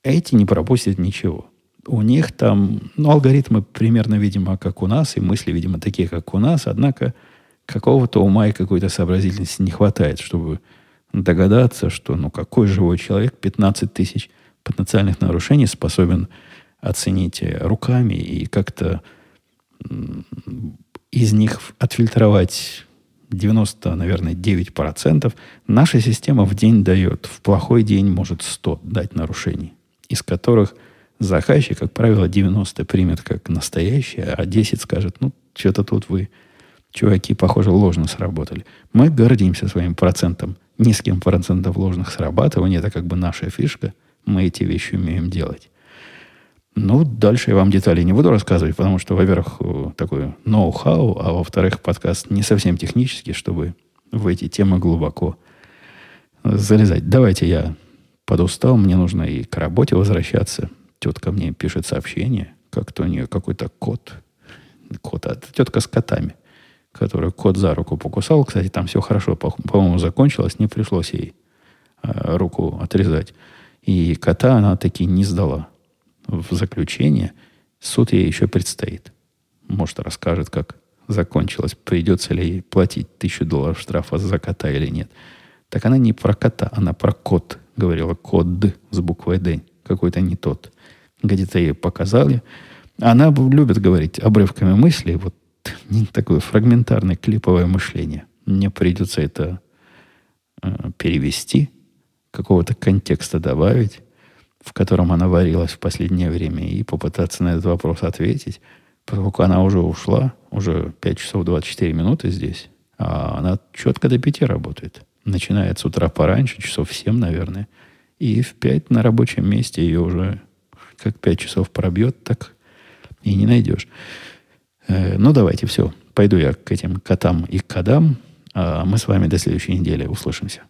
[0.03, 1.51] Эти не пропустят ничего.
[1.87, 6.35] У них там, ну, алгоритмы примерно, видимо, как у нас, и мысли, видимо, такие, как
[6.35, 7.15] у нас, однако
[7.67, 10.61] какого-то ума и какой-то сообразительности не хватает, чтобы
[11.13, 14.31] догадаться, что, ну, какой живой человек 15 тысяч
[14.63, 16.29] потенциальных нарушений способен
[16.81, 19.03] оцените руками и как-то
[21.11, 22.85] из них отфильтровать
[23.31, 25.33] 90, наверное, 9%,
[25.67, 29.75] наша система в день дает, в плохой день может 100 дать нарушений,
[30.09, 30.75] из которых
[31.19, 36.29] заказчик, как правило, 90 примет как настоящее, а 10 скажет, ну, что-то тут вы,
[36.93, 38.65] чуваки, похоже, ложно сработали.
[38.93, 43.93] Мы гордимся своим процентом, низким процентом ложных срабатываний, это как бы наша фишка,
[44.25, 45.71] мы эти вещи умеем делать.
[46.75, 51.33] Ну, дальше я вам детали не буду рассказывать, потому что, во-первых, э, такой ноу-хау, а
[51.33, 53.75] во-вторых, подкаст не совсем технический, чтобы
[54.13, 55.37] в эти темы глубоко
[56.45, 57.09] залезать.
[57.09, 57.75] Давайте я
[58.25, 60.71] подустал, мне нужно и к работе возвращаться.
[61.01, 64.15] Тетка мне пишет сообщение, как-то у нее какой-то кот.
[65.03, 66.35] Кот, а тетка с котами,
[66.99, 68.45] который кот за руку покусал.
[68.45, 71.35] Кстати, там все хорошо, по-моему, закончилось, не пришлось ей
[72.03, 73.35] э, руку отрезать.
[73.83, 75.69] И кота она таки не сдала
[76.27, 77.33] в заключение,
[77.81, 79.13] суд ей еще предстоит.
[79.67, 80.77] Может, расскажет, как
[81.09, 85.11] закончилось, придется ли ей платить тысячу долларов штрафа за кота или нет.
[85.69, 89.63] Так она не про кота, она про кот говорила код «д» с буквой «д».
[89.85, 90.73] Какой-то не тот.
[91.23, 92.43] Где-то ей показали.
[93.01, 95.17] Она любит говорить обрывками мыслей.
[95.17, 95.35] Вот
[96.13, 98.25] такое фрагментарное клиповое мышление.
[98.47, 99.61] Мне придется это
[100.63, 101.71] э, перевести,
[102.31, 104.01] какого-то контекста добавить,
[104.61, 108.61] в котором она варилась в последнее время, и попытаться на этот вопрос ответить.
[109.05, 114.43] Поскольку она уже ушла, уже 5 часов 24 минуты здесь, а она четко до 5
[114.43, 115.03] работает.
[115.25, 117.69] Начинает с утра пораньше, часов в 7, наверное,
[118.19, 120.41] и в 5 на рабочем месте ее уже
[120.97, 122.55] как 5 часов пробьет, так
[123.23, 123.89] и не найдешь.
[124.89, 125.93] Э, ну, давайте, все.
[126.15, 128.17] Пойду я к этим котам и кодам.
[128.55, 130.63] А мы с вами до следующей недели услышимся.